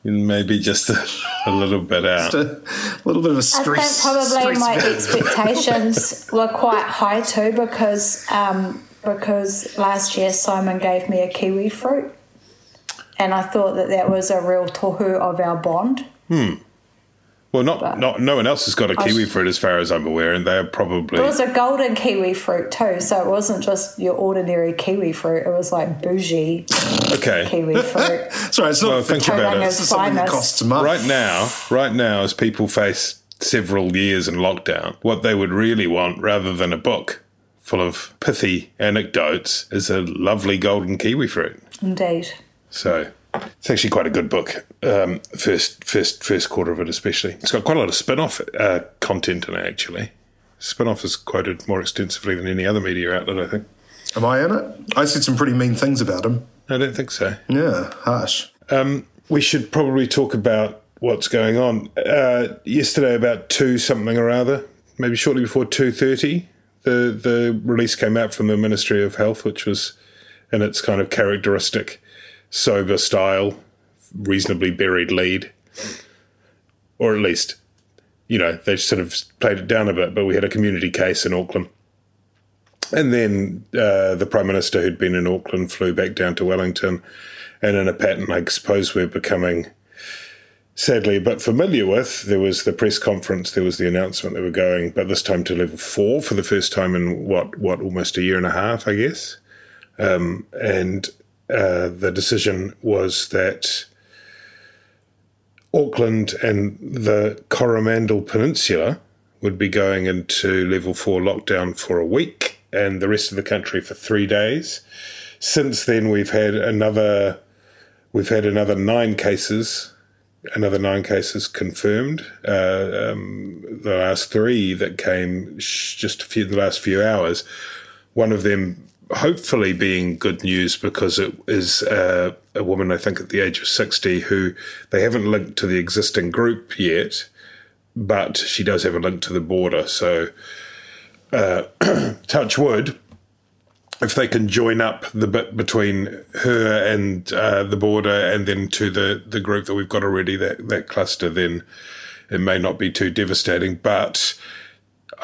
Maybe 0.02 0.58
just 0.58 0.90
a, 0.90 1.06
a 1.46 1.52
little 1.52 1.78
bit 1.80 2.04
out. 2.04 2.34
a 2.34 2.60
little 3.04 3.22
bit 3.22 3.30
of 3.30 3.36
a 3.36 3.38
I 3.38 3.42
stress. 3.42 4.02
think 4.02 4.14
probably 4.14 4.54
stress 4.56 4.60
my 4.60 4.74
bit. 4.74 4.84
expectations 4.96 6.28
were 6.32 6.48
quite 6.48 6.84
high 6.84 7.20
too 7.20 7.52
because 7.52 8.26
um, 8.30 8.82
because 9.04 9.76
last 9.78 10.16
year 10.16 10.32
Simon 10.32 10.78
gave 10.78 11.08
me 11.08 11.20
a 11.20 11.28
kiwi 11.28 11.68
fruit, 11.68 12.12
and 13.18 13.34
I 13.34 13.42
thought 13.42 13.74
that 13.74 13.88
that 13.88 14.10
was 14.10 14.30
a 14.30 14.40
real 14.40 14.66
tohu 14.66 15.14
of 15.18 15.40
our 15.40 15.56
bond. 15.56 16.04
Hmm. 16.28 16.54
Well, 17.52 17.62
not, 17.62 18.00
not 18.00 18.20
no 18.20 18.34
one 18.34 18.48
else 18.48 18.64
has 18.64 18.74
got 18.74 18.90
a 18.90 18.96
kiwi 18.96 19.26
sh- 19.26 19.28
fruit 19.28 19.46
as 19.46 19.58
far 19.58 19.78
as 19.78 19.92
I'm 19.92 20.08
aware, 20.08 20.34
and 20.34 20.44
they're 20.44 20.64
probably 20.64 21.20
It 21.20 21.22
was 21.22 21.38
a 21.38 21.52
golden 21.52 21.94
kiwi 21.94 22.34
fruit 22.34 22.72
too, 22.72 23.00
so 23.00 23.20
it 23.22 23.28
wasn't 23.28 23.62
just 23.62 23.96
your 24.00 24.14
ordinary 24.14 24.72
kiwi 24.72 25.12
fruit. 25.12 25.46
It 25.46 25.50
was 25.50 25.70
like 25.70 26.02
bougie 26.02 26.66
okay. 27.12 27.46
kiwi 27.48 27.74
fruit. 27.82 28.32
Sorry, 28.50 28.70
it's 28.70 28.82
not 28.82 28.88
Well, 28.88 29.02
for 29.04 29.12
think 29.14 29.28
about 29.28 29.56
it. 29.58 29.62
it. 29.62 29.66
is 29.66 29.78
It's 29.78 29.88
something 29.90 30.14
that 30.14 30.28
costs 30.28 30.64
money. 30.64 30.84
Right 30.84 31.06
now, 31.06 31.48
right 31.70 31.92
now, 31.92 32.22
as 32.22 32.34
people 32.34 32.66
face 32.66 33.22
several 33.38 33.96
years 33.96 34.26
in 34.26 34.34
lockdown, 34.36 34.96
what 35.02 35.22
they 35.22 35.36
would 35.36 35.52
really 35.52 35.86
want, 35.86 36.20
rather 36.20 36.52
than 36.56 36.72
a 36.72 36.76
book 36.78 37.22
full 37.60 37.80
of 37.80 38.14
pithy 38.18 38.72
anecdotes, 38.80 39.66
is 39.70 39.90
a 39.90 40.00
lovely 40.00 40.58
golden 40.58 40.98
kiwi 40.98 41.28
fruit. 41.28 41.62
Indeed. 41.80 42.32
So 42.74 43.12
it's 43.34 43.70
actually 43.70 43.90
quite 43.90 44.08
a 44.08 44.10
good 44.10 44.28
book. 44.28 44.66
Um, 44.82 45.20
first, 45.38 45.84
first, 45.84 46.24
first 46.24 46.50
quarter 46.50 46.72
of 46.72 46.80
it, 46.80 46.88
especially. 46.88 47.34
It's 47.34 47.52
got 47.52 47.62
quite 47.62 47.76
a 47.76 47.80
lot 47.80 47.88
of 47.88 47.94
spin-off 47.94 48.40
uh, 48.58 48.80
content 48.98 49.48
in 49.48 49.54
it. 49.54 49.64
Actually, 49.64 50.10
spin-off 50.58 51.04
is 51.04 51.14
quoted 51.14 51.68
more 51.68 51.80
extensively 51.80 52.34
than 52.34 52.48
any 52.48 52.66
other 52.66 52.80
media 52.80 53.14
outlet. 53.14 53.38
I 53.38 53.46
think. 53.46 53.66
Am 54.16 54.24
I 54.24 54.44
in 54.44 54.52
it? 54.52 54.92
I 54.96 55.04
said 55.04 55.22
some 55.22 55.36
pretty 55.36 55.52
mean 55.52 55.76
things 55.76 56.00
about 56.00 56.26
him. 56.26 56.46
I 56.68 56.78
don't 56.78 56.96
think 56.96 57.12
so. 57.12 57.36
Yeah, 57.48 57.92
harsh. 58.00 58.48
we 59.28 59.40
should 59.40 59.70
probably 59.70 60.08
talk 60.08 60.34
about 60.34 60.82
what's 60.98 61.28
going 61.28 61.56
on. 61.56 61.90
Uh, 61.96 62.56
yesterday, 62.64 63.14
about 63.14 63.50
two 63.50 63.78
something 63.78 64.18
or 64.18 64.30
other, 64.30 64.64
maybe 64.98 65.14
shortly 65.14 65.42
before 65.42 65.64
two 65.64 65.92
thirty, 65.92 66.48
the 66.82 67.16
the 67.22 67.60
release 67.64 67.94
came 67.94 68.16
out 68.16 68.34
from 68.34 68.48
the 68.48 68.56
Ministry 68.56 69.04
of 69.04 69.14
Health, 69.14 69.44
which 69.44 69.64
was 69.64 69.92
in 70.52 70.60
its 70.60 70.80
kind 70.80 71.00
of 71.00 71.10
characteristic 71.10 72.00
sober 72.50 72.98
style, 72.98 73.58
reasonably 74.16 74.70
buried 74.70 75.10
lead. 75.10 75.52
or 76.98 77.14
at 77.14 77.20
least, 77.20 77.56
you 78.28 78.38
know, 78.38 78.52
they 78.64 78.76
sort 78.76 79.00
of 79.00 79.14
played 79.40 79.58
it 79.58 79.66
down 79.66 79.88
a 79.88 79.92
bit. 79.92 80.14
But 80.14 80.26
we 80.26 80.34
had 80.34 80.44
a 80.44 80.48
community 80.48 80.90
case 80.90 81.26
in 81.26 81.34
Auckland. 81.34 81.68
And 82.92 83.12
then 83.12 83.64
uh, 83.72 84.14
the 84.14 84.28
Prime 84.30 84.46
Minister, 84.46 84.82
who'd 84.82 84.98
been 84.98 85.14
in 85.14 85.26
Auckland, 85.26 85.72
flew 85.72 85.94
back 85.94 86.14
down 86.14 86.34
to 86.36 86.44
Wellington. 86.44 87.02
And 87.62 87.76
in 87.76 87.88
a 87.88 87.94
pattern 87.94 88.30
I 88.30 88.44
suppose 88.44 88.94
we're 88.94 89.06
becoming 89.06 89.66
sadly 90.74 91.18
but 91.18 91.40
familiar 91.40 91.86
with, 91.86 92.22
there 92.24 92.40
was 92.40 92.64
the 92.64 92.72
press 92.72 92.98
conference, 92.98 93.52
there 93.52 93.64
was 93.64 93.78
the 93.78 93.88
announcement 93.88 94.34
that 94.34 94.42
we're 94.42 94.50
going, 94.50 94.90
but 94.90 95.08
this 95.08 95.22
time 95.22 95.44
to 95.44 95.54
level 95.54 95.76
four 95.76 96.20
for 96.20 96.34
the 96.34 96.42
first 96.42 96.72
time 96.72 96.94
in 96.94 97.24
what, 97.26 97.56
what 97.58 97.80
almost 97.80 98.16
a 98.16 98.22
year 98.22 98.36
and 98.36 98.46
a 98.46 98.50
half, 98.50 98.86
I 98.88 98.96
guess. 98.96 99.38
Um, 99.98 100.46
and 100.52 101.08
uh, 101.50 101.88
the 101.88 102.10
decision 102.12 102.74
was 102.82 103.28
that 103.28 103.84
Auckland 105.74 106.34
and 106.42 106.78
the 106.80 107.42
Coromandel 107.48 108.22
Peninsula 108.22 109.00
would 109.40 109.58
be 109.58 109.68
going 109.68 110.06
into 110.06 110.66
level 110.66 110.94
four 110.94 111.20
lockdown 111.20 111.78
for 111.78 111.98
a 111.98 112.06
week 112.06 112.60
and 112.72 113.02
the 113.02 113.08
rest 113.08 113.30
of 113.30 113.36
the 113.36 113.42
country 113.42 113.80
for 113.80 113.94
three 113.94 114.26
days. 114.26 114.80
Since 115.38 115.84
then, 115.84 116.10
we've 116.10 116.30
had 116.30 116.54
another 116.54 117.40
we've 118.12 118.28
had 118.28 118.46
another 118.46 118.74
nine 118.74 119.16
cases, 119.16 119.92
another 120.54 120.78
nine 120.78 121.02
cases 121.02 121.46
confirmed. 121.46 122.24
Uh, 122.46 123.10
um, 123.10 123.62
the 123.82 123.96
last 123.96 124.32
three 124.32 124.72
that 124.74 124.96
came 124.96 125.54
just 125.58 126.22
a 126.22 126.24
few 126.24 126.44
the 126.46 126.56
last 126.56 126.80
few 126.80 127.02
hours. 127.02 127.44
One 128.14 128.32
of 128.32 128.44
them 128.44 128.88
hopefully 129.14 129.72
being 129.72 130.16
good 130.16 130.42
news 130.42 130.76
because 130.76 131.18
it 131.18 131.34
is 131.46 131.82
uh, 131.82 132.34
a 132.54 132.62
woman, 132.62 132.92
I 132.92 132.96
think, 132.96 133.20
at 133.20 133.28
the 133.28 133.40
age 133.40 133.60
of 133.60 133.68
60 133.68 134.20
who 134.20 134.54
they 134.90 135.02
haven't 135.02 135.30
linked 135.30 135.56
to 135.58 135.66
the 135.66 135.78
existing 135.78 136.30
group 136.30 136.78
yet, 136.78 137.28
but 137.96 138.36
she 138.36 138.64
does 138.64 138.82
have 138.82 138.94
a 138.94 139.00
link 139.00 139.22
to 139.22 139.32
the 139.32 139.40
border. 139.40 139.86
So, 139.86 140.28
uh, 141.32 141.64
touch 142.26 142.58
wood, 142.58 142.98
if 144.00 144.14
they 144.14 144.28
can 144.28 144.48
join 144.48 144.80
up 144.80 145.06
the 145.12 145.26
bit 145.26 145.56
between 145.56 146.06
her 146.34 146.84
and 146.86 147.32
uh, 147.32 147.62
the 147.64 147.76
border 147.76 148.10
and 148.10 148.46
then 148.46 148.68
to 148.68 148.90
the, 148.90 149.22
the 149.26 149.40
group 149.40 149.66
that 149.66 149.74
we've 149.74 149.88
got 149.88 150.04
already, 150.04 150.36
that, 150.36 150.68
that 150.68 150.88
cluster, 150.88 151.28
then 151.28 151.62
it 152.30 152.40
may 152.40 152.58
not 152.58 152.78
be 152.78 152.90
too 152.90 153.10
devastating. 153.10 153.76
But 153.76 154.38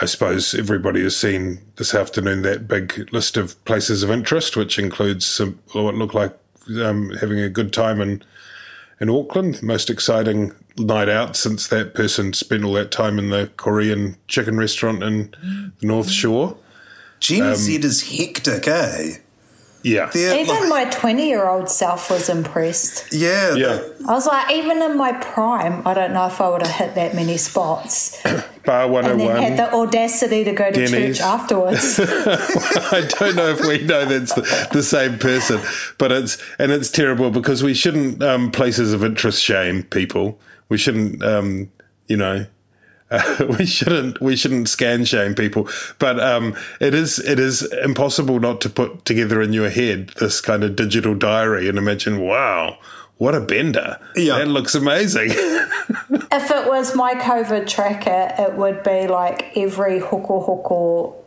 I 0.01 0.07
suppose 0.07 0.55
everybody 0.55 1.03
has 1.03 1.17
seen 1.17 1.61
this 1.77 1.95
afternoon 1.95 2.43
that 2.43 2.69
big 2.69 3.13
list 3.13 3.37
of 3.37 3.63
places 3.65 4.03
of 4.03 4.11
interest, 4.11 4.57
which 4.57 4.79
includes 4.79 5.27
some, 5.27 5.59
what 5.73 5.95
look 5.95 6.15
like 6.15 6.37
um, 6.83 7.11
having 7.21 7.41
a 7.41 7.49
good 7.49 7.73
time 7.73 8.01
in 8.01 8.23
in 9.01 9.09
Auckland. 9.09 9.63
Most 9.63 9.91
exciting 9.91 10.53
night 10.77 11.09
out 11.09 11.37
since 11.37 11.67
that 11.69 11.95
person 11.95 12.33
spent 12.33 12.65
all 12.65 12.75
that 12.75 12.91
time 12.91 13.19
in 13.19 13.31
the 13.31 13.51
Korean 13.57 14.17
chicken 14.29 14.59
restaurant 14.59 15.03
in 15.03 15.35
the 15.81 15.87
North 15.87 16.11
Shore. 16.11 16.57
Gen 17.19 17.55
Z 17.55 17.77
is 17.77 18.17
hectic, 18.17 18.67
eh? 18.69 19.19
Yeah, 19.83 20.11
They're 20.13 20.39
Even 20.39 20.69
like- 20.69 20.69
my 20.69 20.85
20 20.91 21.27
year 21.27 21.49
old 21.49 21.71
self 21.71 22.11
was 22.11 22.29
impressed. 22.29 23.13
yeah, 23.13 23.55
yeah. 23.55 23.81
I 24.07 24.13
was 24.13 24.27
like, 24.27 24.51
even 24.53 24.83
in 24.83 24.97
my 24.99 25.13
prime, 25.13 25.87
I 25.87 25.95
don't 25.95 26.13
know 26.13 26.27
if 26.27 26.41
I 26.41 26.49
would 26.51 26.67
have 26.67 26.75
hit 26.75 26.95
that 26.97 27.15
many 27.15 27.37
spots. 27.39 28.19
Bar 28.67 28.93
And 29.03 29.19
then 29.19 29.43
had 29.43 29.57
the 29.57 29.73
audacity 29.75 30.45
to 30.45 30.53
go 30.53 30.71
to 30.71 30.87
Denny's. 30.87 31.17
church 31.19 31.21
afterwards. 31.27 31.99
I 32.01 33.07
don't 33.19 33.37
know 33.37 33.49
if 33.49 33.61
we 33.63 33.79
know 33.87 34.05
that's 34.05 34.35
the, 34.35 34.69
the 34.73 34.83
same 34.83 35.19
person, 35.19 35.61
but 35.97 36.13
it's 36.13 36.37
and 36.59 36.71
it's 36.71 36.91
terrible 36.91 37.31
because 37.31 37.63
we 37.63 37.73
shouldn't 37.73 38.23
um, 38.23 38.51
places 38.51 38.93
of 38.93 39.03
interest 39.03 39.43
shame 39.43 39.83
people. 39.85 40.39
We 40.69 40.77
shouldn't, 40.77 41.23
um, 41.25 41.71
you 42.07 42.19
know, 42.19 42.45
uh, 43.11 43.47
we 43.59 43.67
shouldn't 43.67 44.21
we 44.21 44.37
shouldn't 44.37 44.69
scan 44.69 45.05
shame 45.05 45.35
people. 45.35 45.69
But 45.99 46.21
um, 46.21 46.57
it 46.81 46.95
is 46.95 47.19
it 47.19 47.39
is 47.39 47.63
impossible 47.85 48.41
not 48.41 48.61
to 48.63 48.71
put 48.71 49.05
together 49.05 49.43
in 49.43 49.53
your 49.53 49.71
head 49.71 50.11
this 50.21 50.41
kind 50.41 50.65
of 50.65 50.77
digital 50.77 51.15
diary 51.15 51.69
and 51.69 51.79
imagine, 51.79 52.21
wow, 52.21 52.79
what 53.19 53.35
a 53.35 53.41
bender! 53.41 53.99
Yeah. 54.17 54.39
that 54.39 54.49
looks 54.49 54.75
amazing. 54.75 55.31
if 55.31 56.51
it 56.51 56.67
was 56.69 56.95
my 56.95 57.15
COVID 57.15 57.69
tracker, 57.69 58.35
it 58.39 58.55
would 58.55 58.83
be 58.83 59.07
like 59.07 59.57
every 59.57 60.01
hoko 60.01 60.47
hoko 60.47 61.20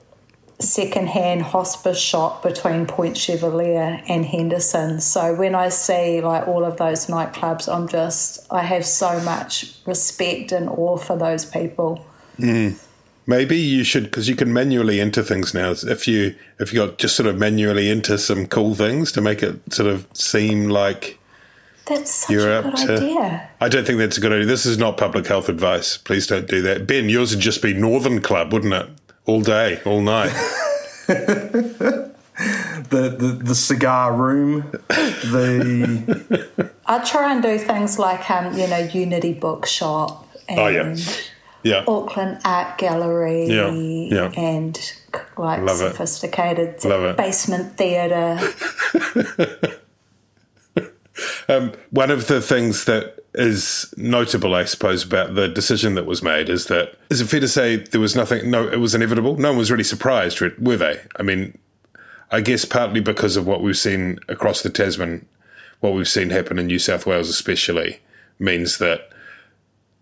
secondhand 0.63 1.41
hospice 1.43 1.99
shop 1.99 2.41
between 2.43 2.85
Point 2.85 3.17
Chevalier 3.17 4.01
and 4.07 4.25
Henderson. 4.25 4.99
So 5.01 5.35
when 5.35 5.55
I 5.55 5.69
see 5.69 6.21
like 6.21 6.47
all 6.47 6.63
of 6.65 6.77
those 6.77 7.07
nightclubs, 7.07 7.73
I'm 7.73 7.87
just 7.87 8.45
I 8.51 8.61
have 8.63 8.85
so 8.85 9.19
much 9.21 9.75
respect 9.85 10.51
and 10.51 10.69
awe 10.69 10.97
for 10.97 11.17
those 11.17 11.45
people. 11.45 12.05
Mm. 12.39 12.79
Maybe 13.25 13.57
you 13.57 13.83
should 13.83 14.03
because 14.05 14.27
you 14.27 14.35
can 14.35 14.51
manually 14.51 14.99
enter 14.99 15.23
things 15.23 15.53
now. 15.53 15.71
If 15.71 16.07
you 16.07 16.35
if 16.59 16.73
you 16.73 16.85
got 16.85 16.97
just 16.97 17.15
sort 17.15 17.27
of 17.27 17.37
manually 17.37 17.89
enter 17.89 18.17
some 18.17 18.47
cool 18.47 18.75
things 18.75 19.11
to 19.13 19.21
make 19.21 19.41
it 19.43 19.73
sort 19.73 19.87
of 19.89 20.07
seem 20.13 20.67
like 20.67 21.19
That's 21.87 22.11
such 22.11 22.31
you're 22.31 22.51
a 22.51 22.55
up 22.59 22.75
good 22.75 22.87
to. 22.87 22.93
idea. 22.97 23.49
I 23.61 23.69
don't 23.69 23.85
think 23.85 23.99
that's 23.99 24.17
a 24.17 24.21
good 24.21 24.33
idea. 24.33 24.45
This 24.45 24.65
is 24.65 24.77
not 24.77 24.97
public 24.97 25.27
health 25.27 25.47
advice. 25.47 25.95
Please 25.95 26.27
don't 26.27 26.49
do 26.49 26.61
that. 26.63 26.85
Ben, 26.85 27.07
yours 27.07 27.31
would 27.33 27.39
just 27.41 27.61
be 27.61 27.73
Northern 27.73 28.21
Club, 28.21 28.51
wouldn't 28.51 28.73
it? 28.73 28.89
All 29.25 29.41
day, 29.41 29.79
all 29.85 30.01
night. 30.01 30.31
the, 31.07 32.13
the 32.89 33.39
the 33.43 33.55
cigar 33.55 34.13
room, 34.13 34.69
the 34.89 36.71
I 36.85 36.99
try 37.05 37.31
and 37.33 37.41
do 37.41 37.57
things 37.57 37.97
like 37.99 38.29
um, 38.29 38.57
you 38.57 38.67
know, 38.67 38.77
Unity 38.79 39.33
Bookshop 39.33 40.27
and 40.49 40.59
Oh, 40.59 40.67
yeah. 40.67 40.95
Yeah. 41.63 41.85
Auckland 41.87 42.39
Art 42.43 42.77
Gallery 42.77 43.45
Yeah, 43.47 43.71
yeah. 43.71 44.31
and 44.35 44.77
like 45.37 45.61
Love 45.61 45.81
it. 45.81 45.91
sophisticated 45.91 46.83
Love 46.83 47.03
it. 47.05 47.15
basement 47.17 47.77
theatre. 47.77 48.37
Um, 51.49 51.73
one 51.91 52.11
of 52.11 52.27
the 52.27 52.41
things 52.41 52.85
that 52.85 53.19
is 53.33 53.93
notable, 53.97 54.53
I 54.53 54.65
suppose, 54.65 55.03
about 55.03 55.35
the 55.35 55.47
decision 55.47 55.95
that 55.95 56.05
was 56.05 56.21
made 56.21 56.49
is 56.49 56.67
that 56.67 56.95
is 57.09 57.21
it 57.21 57.27
fair 57.27 57.39
to 57.39 57.47
say 57.47 57.77
there 57.77 58.01
was 58.01 58.15
nothing? 58.15 58.49
No, 58.49 58.67
it 58.67 58.79
was 58.79 58.93
inevitable. 58.93 59.37
No 59.37 59.49
one 59.49 59.57
was 59.57 59.71
really 59.71 59.83
surprised, 59.83 60.39
were 60.39 60.77
they? 60.77 61.01
I 61.17 61.23
mean, 61.23 61.57
I 62.31 62.41
guess 62.41 62.65
partly 62.65 62.99
because 62.99 63.35
of 63.35 63.47
what 63.47 63.61
we've 63.61 63.77
seen 63.77 64.19
across 64.27 64.61
the 64.61 64.69
Tasman, 64.69 65.27
what 65.79 65.93
we've 65.93 66.07
seen 66.07 66.29
happen 66.29 66.59
in 66.59 66.67
New 66.67 66.79
South 66.79 67.05
Wales, 67.05 67.29
especially, 67.29 67.99
means 68.39 68.77
that 68.77 69.09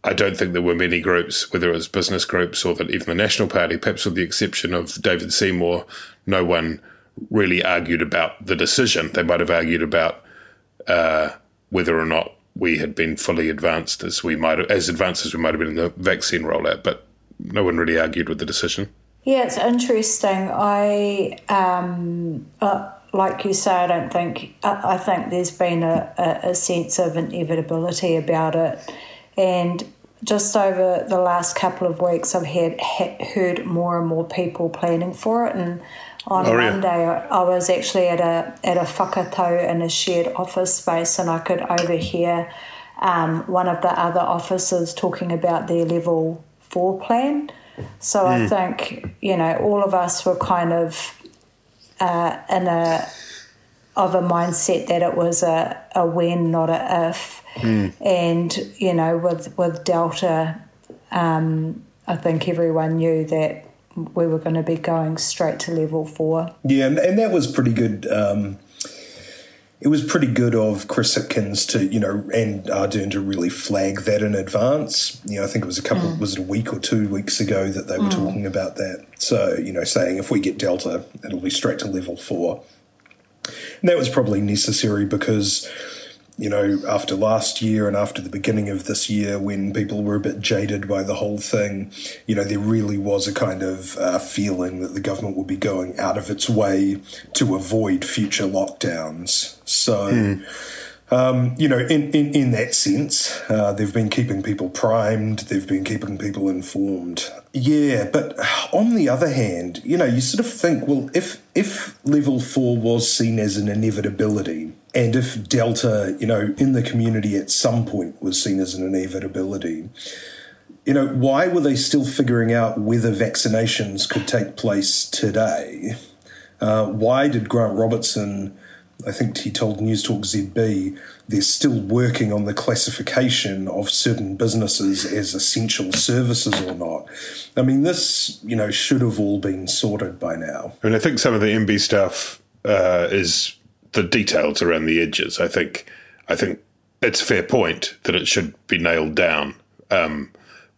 I 0.03 0.13
don't 0.13 0.35
think 0.35 0.53
there 0.53 0.61
were 0.61 0.75
many 0.75 0.99
groups, 0.99 1.51
whether 1.53 1.69
it 1.69 1.75
was 1.75 1.87
business 1.87 2.25
groups 2.25 2.65
or 2.65 2.73
that 2.75 2.89
even 2.89 3.07
the 3.07 3.15
National 3.15 3.47
Party, 3.47 3.77
perhaps 3.77 4.05
with 4.05 4.15
the 4.15 4.23
exception 4.23 4.73
of 4.73 5.01
David 5.01 5.31
Seymour, 5.31 5.85
no 6.25 6.43
one 6.43 6.81
really 7.29 7.63
argued 7.63 8.01
about 8.01 8.45
the 8.45 8.55
decision. 8.55 9.11
They 9.13 9.23
might 9.23 9.39
have 9.39 9.51
argued 9.51 9.83
about 9.83 10.23
uh, 10.87 11.29
whether 11.69 11.99
or 11.99 12.05
not 12.05 12.33
we 12.55 12.77
had 12.77 12.93
been 12.93 13.15
fully 13.15 13.49
advanced 13.49 14.03
as 14.03 14.23
we 14.23 14.35
might 14.35 14.59
as 14.71 14.89
advanced 14.89 15.25
as 15.25 15.33
we 15.33 15.39
might 15.39 15.53
have 15.53 15.59
been 15.59 15.69
in 15.69 15.75
the 15.75 15.93
vaccine 15.97 16.43
rollout, 16.43 16.83
but 16.83 17.07
no 17.39 17.63
one 17.63 17.77
really 17.77 17.97
argued 17.97 18.29
with 18.29 18.39
the 18.39 18.45
decision. 18.45 18.89
Yeah, 19.23 19.43
it's 19.43 19.57
interesting. 19.57 20.49
I, 20.51 21.37
um, 21.47 22.47
uh, 22.59 22.91
like 23.13 23.45
you 23.45 23.53
say, 23.53 23.71
I 23.71 23.87
don't 23.87 24.11
think, 24.11 24.55
I, 24.63 24.95
I 24.95 24.97
think 24.97 25.29
there's 25.29 25.51
been 25.51 25.83
a, 25.83 26.13
a, 26.17 26.49
a 26.49 26.55
sense 26.55 26.99
of 26.99 27.15
inevitability 27.15 28.15
about 28.15 28.55
it. 28.55 28.91
And 29.37 29.83
just 30.23 30.55
over 30.55 31.05
the 31.07 31.19
last 31.19 31.55
couple 31.55 31.87
of 31.87 32.01
weeks, 32.01 32.35
I've 32.35 32.45
had, 32.45 32.79
ha 32.79 33.15
heard 33.33 33.65
more 33.65 33.99
and 33.99 34.07
more 34.07 34.27
people 34.27 34.69
planning 34.69 35.13
for 35.13 35.47
it. 35.47 35.55
And 35.55 35.81
on 36.27 36.45
Oh. 36.45 36.55
Monday, 36.55 36.87
I, 37.07 37.27
I 37.27 37.43
was 37.43 37.69
actually 37.69 38.07
at 38.07 38.19
a, 38.19 38.53
at 38.63 38.77
a 38.77 38.81
whakatau 38.81 39.69
in 39.69 39.81
a 39.81 39.89
shared 39.89 40.27
office 40.35 40.75
space, 40.75 41.19
and 41.19 41.29
I 41.29 41.39
could 41.39 41.61
overhear 41.61 42.51
um, 42.99 43.41
one 43.47 43.67
of 43.67 43.81
the 43.81 43.99
other 43.99 44.19
officers 44.19 44.93
talking 44.93 45.31
about 45.31 45.67
their 45.67 45.85
level 45.85 46.43
four 46.59 46.99
plan. 46.99 47.51
So 47.99 48.27
I 48.27 48.47
think 48.47 49.15
you 49.21 49.35
know 49.35 49.55
all 49.57 49.83
of 49.83 49.95
us 49.95 50.23
were 50.25 50.35
kind 50.35 50.71
of 50.71 51.19
uh, 51.99 52.37
in 52.49 52.67
a 52.67 53.07
of 53.95 54.15
a 54.15 54.21
mindset 54.21 54.87
that 54.87 55.01
it 55.01 55.15
was 55.17 55.43
a, 55.43 55.81
a 55.95 56.05
when, 56.05 56.51
not 56.51 56.69
a 56.69 57.09
if. 57.09 57.43
And 57.99 58.55
you 58.77 58.93
know, 58.93 59.17
with 59.17 59.57
with 59.57 59.83
Delta, 59.83 60.61
um, 61.11 61.83
I 62.07 62.15
think 62.15 62.47
everyone 62.47 62.97
knew 62.97 63.25
that 63.25 63.65
we 63.95 64.27
were 64.27 64.39
going 64.39 64.55
to 64.55 64.63
be 64.63 64.75
going 64.75 65.17
straight 65.17 65.59
to 65.61 65.71
level 65.71 66.05
four. 66.05 66.55
yeah, 66.63 66.87
and, 66.87 66.97
and 66.97 67.17
that 67.19 67.31
was 67.31 67.47
pretty 67.47 67.73
good. 67.73 68.07
Um, 68.11 68.57
it 69.81 69.87
was 69.87 70.03
pretty 70.03 70.27
good 70.27 70.53
of 70.53 70.87
Chris 70.87 71.17
Hipkins 71.17 71.67
to 71.69 71.85
you 71.85 71.99
know 71.99 72.29
and 72.33 72.63
Ardern 72.65 73.09
to 73.11 73.19
really 73.19 73.49
flag 73.49 74.01
that 74.01 74.21
in 74.21 74.35
advance. 74.35 75.19
You 75.25 75.39
know, 75.39 75.43
I 75.43 75.47
think 75.47 75.65
it 75.65 75.67
was 75.67 75.79
a 75.79 75.83
couple, 75.83 76.15
was 76.17 76.33
it 76.33 76.39
a 76.39 76.43
week 76.43 76.71
or 76.71 76.79
two 76.79 77.09
weeks 77.09 77.39
ago 77.39 77.69
that 77.69 77.87
they 77.87 77.97
were 77.97 78.09
talking 78.09 78.45
about 78.45 78.75
that. 78.75 79.05
So 79.17 79.55
you 79.55 79.73
know, 79.73 79.83
saying 79.83 80.17
if 80.17 80.29
we 80.29 80.39
get 80.39 80.59
Delta, 80.59 81.03
it'll 81.25 81.39
be 81.39 81.49
straight 81.49 81.79
to 81.79 81.87
level 81.87 82.15
four. 82.15 82.63
And 83.81 83.89
that 83.89 83.97
was 83.97 84.07
probably 84.07 84.39
necessary 84.39 85.05
because 85.05 85.67
you 86.41 86.49
know, 86.49 86.81
after 86.89 87.15
last 87.15 87.61
year 87.61 87.87
and 87.87 87.95
after 87.95 88.19
the 88.19 88.27
beginning 88.27 88.67
of 88.67 88.85
this 88.85 89.11
year, 89.11 89.37
when 89.37 89.71
people 89.71 90.01
were 90.01 90.15
a 90.15 90.19
bit 90.19 90.39
jaded 90.39 90.87
by 90.87 91.03
the 91.03 91.13
whole 91.13 91.37
thing, 91.37 91.91
you 92.25 92.33
know, 92.33 92.43
there 92.43 92.57
really 92.57 92.97
was 92.97 93.27
a 93.27 93.33
kind 93.33 93.61
of 93.61 93.95
uh, 93.97 94.17
feeling 94.17 94.79
that 94.79 94.95
the 94.95 94.99
government 94.99 95.37
would 95.37 95.45
be 95.45 95.55
going 95.55 95.99
out 95.99 96.17
of 96.17 96.31
its 96.31 96.49
way 96.49 96.99
to 97.35 97.53
avoid 97.53 98.03
future 98.03 98.45
lockdowns. 98.45 99.59
So. 99.65 100.11
Mm. 100.11 100.43
Um, 101.13 101.55
you 101.57 101.67
know, 101.67 101.77
in, 101.77 102.09
in, 102.11 102.33
in 102.33 102.51
that 102.51 102.73
sense, 102.73 103.37
uh, 103.49 103.73
they've 103.73 103.93
been 103.93 104.09
keeping 104.09 104.41
people 104.41 104.69
primed, 104.69 105.39
they've 105.39 105.67
been 105.67 105.83
keeping 105.83 106.17
people 106.17 106.47
informed. 106.47 107.29
Yeah, 107.51 108.09
but 108.09 108.39
on 108.71 108.95
the 108.95 109.09
other 109.09 109.27
hand, 109.27 109.81
you 109.83 109.97
know, 109.97 110.05
you 110.05 110.21
sort 110.21 110.39
of 110.39 110.49
think, 110.49 110.87
well, 110.87 111.09
if 111.13 111.43
if 111.53 111.99
level 112.05 112.39
four 112.39 112.77
was 112.77 113.11
seen 113.11 113.39
as 113.39 113.57
an 113.57 113.67
inevitability, 113.67 114.71
and 114.93 115.15
if 115.15 115.47
Delta, 115.47 116.15
you 116.19 116.27
know, 116.27 116.53
in 116.57 116.73
the 116.73 116.81
community 116.81 117.37
at 117.37 117.49
some 117.49 117.85
point 117.85 118.21
was 118.21 118.41
seen 118.41 118.59
as 118.59 118.73
an 118.73 118.85
inevitability, 118.85 119.89
you 120.85 120.93
know, 120.93 121.07
why 121.07 121.47
were 121.47 121.61
they 121.61 121.75
still 121.75 122.05
figuring 122.05 122.53
out 122.53 122.79
whether 122.79 123.13
vaccinations 123.13 124.09
could 124.09 124.27
take 124.27 124.57
place 124.57 125.09
today? 125.09 125.93
Uh, 126.59 126.87
why 126.87 127.27
did 127.27 127.47
Grant 127.47 127.77
Robertson, 127.77 128.57
I 129.07 129.11
think 129.11 129.37
he 129.37 129.51
told 129.51 129.79
News 129.79 130.03
Talk 130.03 130.21
ZB, 130.21 130.97
they're 131.27 131.41
still 131.41 131.79
working 131.79 132.33
on 132.33 132.45
the 132.45 132.53
classification 132.53 133.67
of 133.67 133.89
certain 133.89 134.35
businesses 134.35 135.05
as 135.05 135.33
essential 135.33 135.93
services 135.93 136.59
or 136.61 136.73
not? 136.73 137.07
I 137.55 137.61
mean, 137.61 137.83
this, 137.83 138.39
you 138.43 138.55
know, 138.55 138.71
should 138.71 139.01
have 139.01 139.19
all 139.19 139.39
been 139.39 139.67
sorted 139.67 140.19
by 140.19 140.35
now. 140.35 140.73
I 140.83 140.87
mean, 140.87 140.95
I 140.95 140.99
think 140.99 141.19
some 141.19 141.33
of 141.33 141.41
the 141.41 141.47
MB 141.47 141.79
stuff 141.79 142.41
uh, 142.65 143.07
is 143.11 143.55
the 143.93 144.03
details 144.03 144.61
around 144.61 144.85
the 144.85 145.01
edges. 145.01 145.39
I 145.39 145.47
think 145.47 145.85
I 146.27 146.35
think 146.35 146.59
it's 147.01 147.21
a 147.21 147.25
fair 147.25 147.43
point 147.43 147.97
that 148.03 148.15
it 148.15 148.27
should 148.27 148.53
be 148.67 148.77
nailed 148.77 149.15
down. 149.15 149.55
Um, 149.89 150.31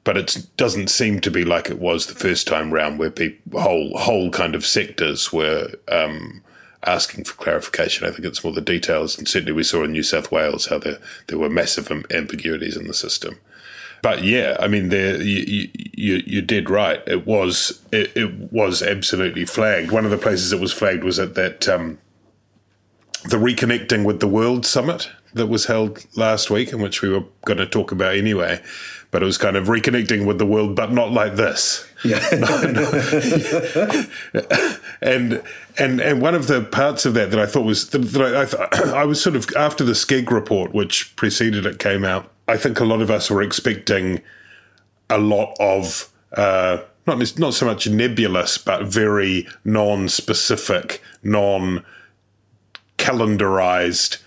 but 0.03 0.17
it 0.17 0.48
doesn't 0.58 0.89
seem 0.89 1.22
to 1.22 1.32
be 1.32 1.46
like 1.46 1.70
it 1.70 1.79
was 1.79 2.08
the 2.08 2.15
first 2.15 2.48
time 2.48 2.74
round, 2.74 3.00
where 3.00 3.13
whole 3.53 3.98
whole 3.98 4.29
kind 4.32 4.55
of 4.55 4.65
sectors 4.65 5.32
were 5.32 5.72
um, 5.89 6.43
asking 6.86 7.24
for 7.24 7.36
clarification. 7.36 8.05
I 8.05 8.12
think 8.12 8.25
it's 8.25 8.43
more 8.43 8.53
the 8.53 8.62
details, 8.62 9.17
and 9.17 9.27
certainly 9.27 9.53
we 9.53 9.63
saw 9.63 9.84
in 9.84 9.93
New 9.93 10.03
South 10.03 10.32
Wales 10.32 10.67
how 10.67 10.79
there 10.79 10.98
there 11.27 11.38
were 11.38 11.50
massive 11.50 11.89
ambiguities 12.12 12.75
in 12.75 12.88
the 12.88 12.93
system. 12.93 13.39
But 14.01 14.24
yeah, 14.24 14.58
I 14.60 14.67
mean, 14.67 14.89
there 14.89 15.22
you, 15.22 15.70
you 15.74 16.22
you 16.25 16.41
did 16.41 16.70
right. 16.70 17.01
It 17.08 17.25
was 17.25 17.82
it, 17.93 18.12
it 18.15 18.51
was 18.51 18.84
absolutely 18.84 19.46
flagged. 19.46 19.91
One 19.91 20.03
of 20.03 20.12
the 20.12 20.17
places 20.17 20.51
it 20.51 20.60
was 20.60 20.74
flagged 20.74 21.05
was 21.05 21.20
at 21.20 21.36
that 21.36 21.70
um, 21.70 22.00
the 23.30 23.38
Reconnecting 23.38 24.06
with 24.06 24.20
the 24.20 24.27
World 24.27 24.65
summit 24.65 25.10
that 25.34 25.48
was 25.48 25.65
held 25.65 26.06
last 26.15 26.50
week, 26.50 26.72
in 26.72 26.82
which 26.82 27.01
we 27.01 27.10
were 27.10 27.24
going 27.46 27.58
to 27.58 27.65
talk 27.65 27.92
about 27.92 28.15
anyway. 28.15 28.62
But 29.12 29.22
it 29.22 29.25
was 29.25 29.38
kind 29.38 29.56
of 29.56 29.68
reconnecting 29.68 30.25
with 30.25 30.39
the 30.39 30.46
world, 30.46 30.75
but 30.75 30.92
not 30.92 31.12
like 31.12 31.36
this. 31.36 31.88
Yeah. 32.03 32.27
and 35.01 35.44
and 35.77 36.01
and 36.01 36.22
one 36.22 36.34
of 36.34 36.48
the 36.48 36.63
parts 36.63 37.06
of 37.06 37.13
that 37.13 37.30
that 37.30 37.39
I 37.39 37.46
thought 37.46 37.63
was 37.63 37.89
that, 37.92 38.22
I, 38.22 38.42
I, 38.42 38.46
th- 38.46 38.88
I 38.94 39.03
was 39.03 39.22
sort 39.22 39.36
of 39.36 39.48
after 39.56 39.84
the 39.84 39.92
Skegg 39.94 40.32
report, 40.32 40.74
which 40.74 41.15
preceded 41.15 41.65
it, 41.65 41.77
came 41.77 42.03
out. 42.03 42.32
I 42.48 42.58
think 42.58 42.80
a 42.80 42.86
lot 42.86 43.01
of 43.01 43.12
us 43.12 43.30
were 43.30 43.42
expecting 43.42 44.22
a 45.10 45.18
lot 45.18 45.56
of. 45.60 46.10
Uh, 46.36 46.80
not 47.06 47.38
not 47.38 47.53
so 47.53 47.65
much 47.65 47.88
nebulous, 47.88 48.58
but 48.58 48.84
very 48.86 49.48
non-specific, 49.65 51.03
non 51.22 51.84
calendarized 53.03 54.17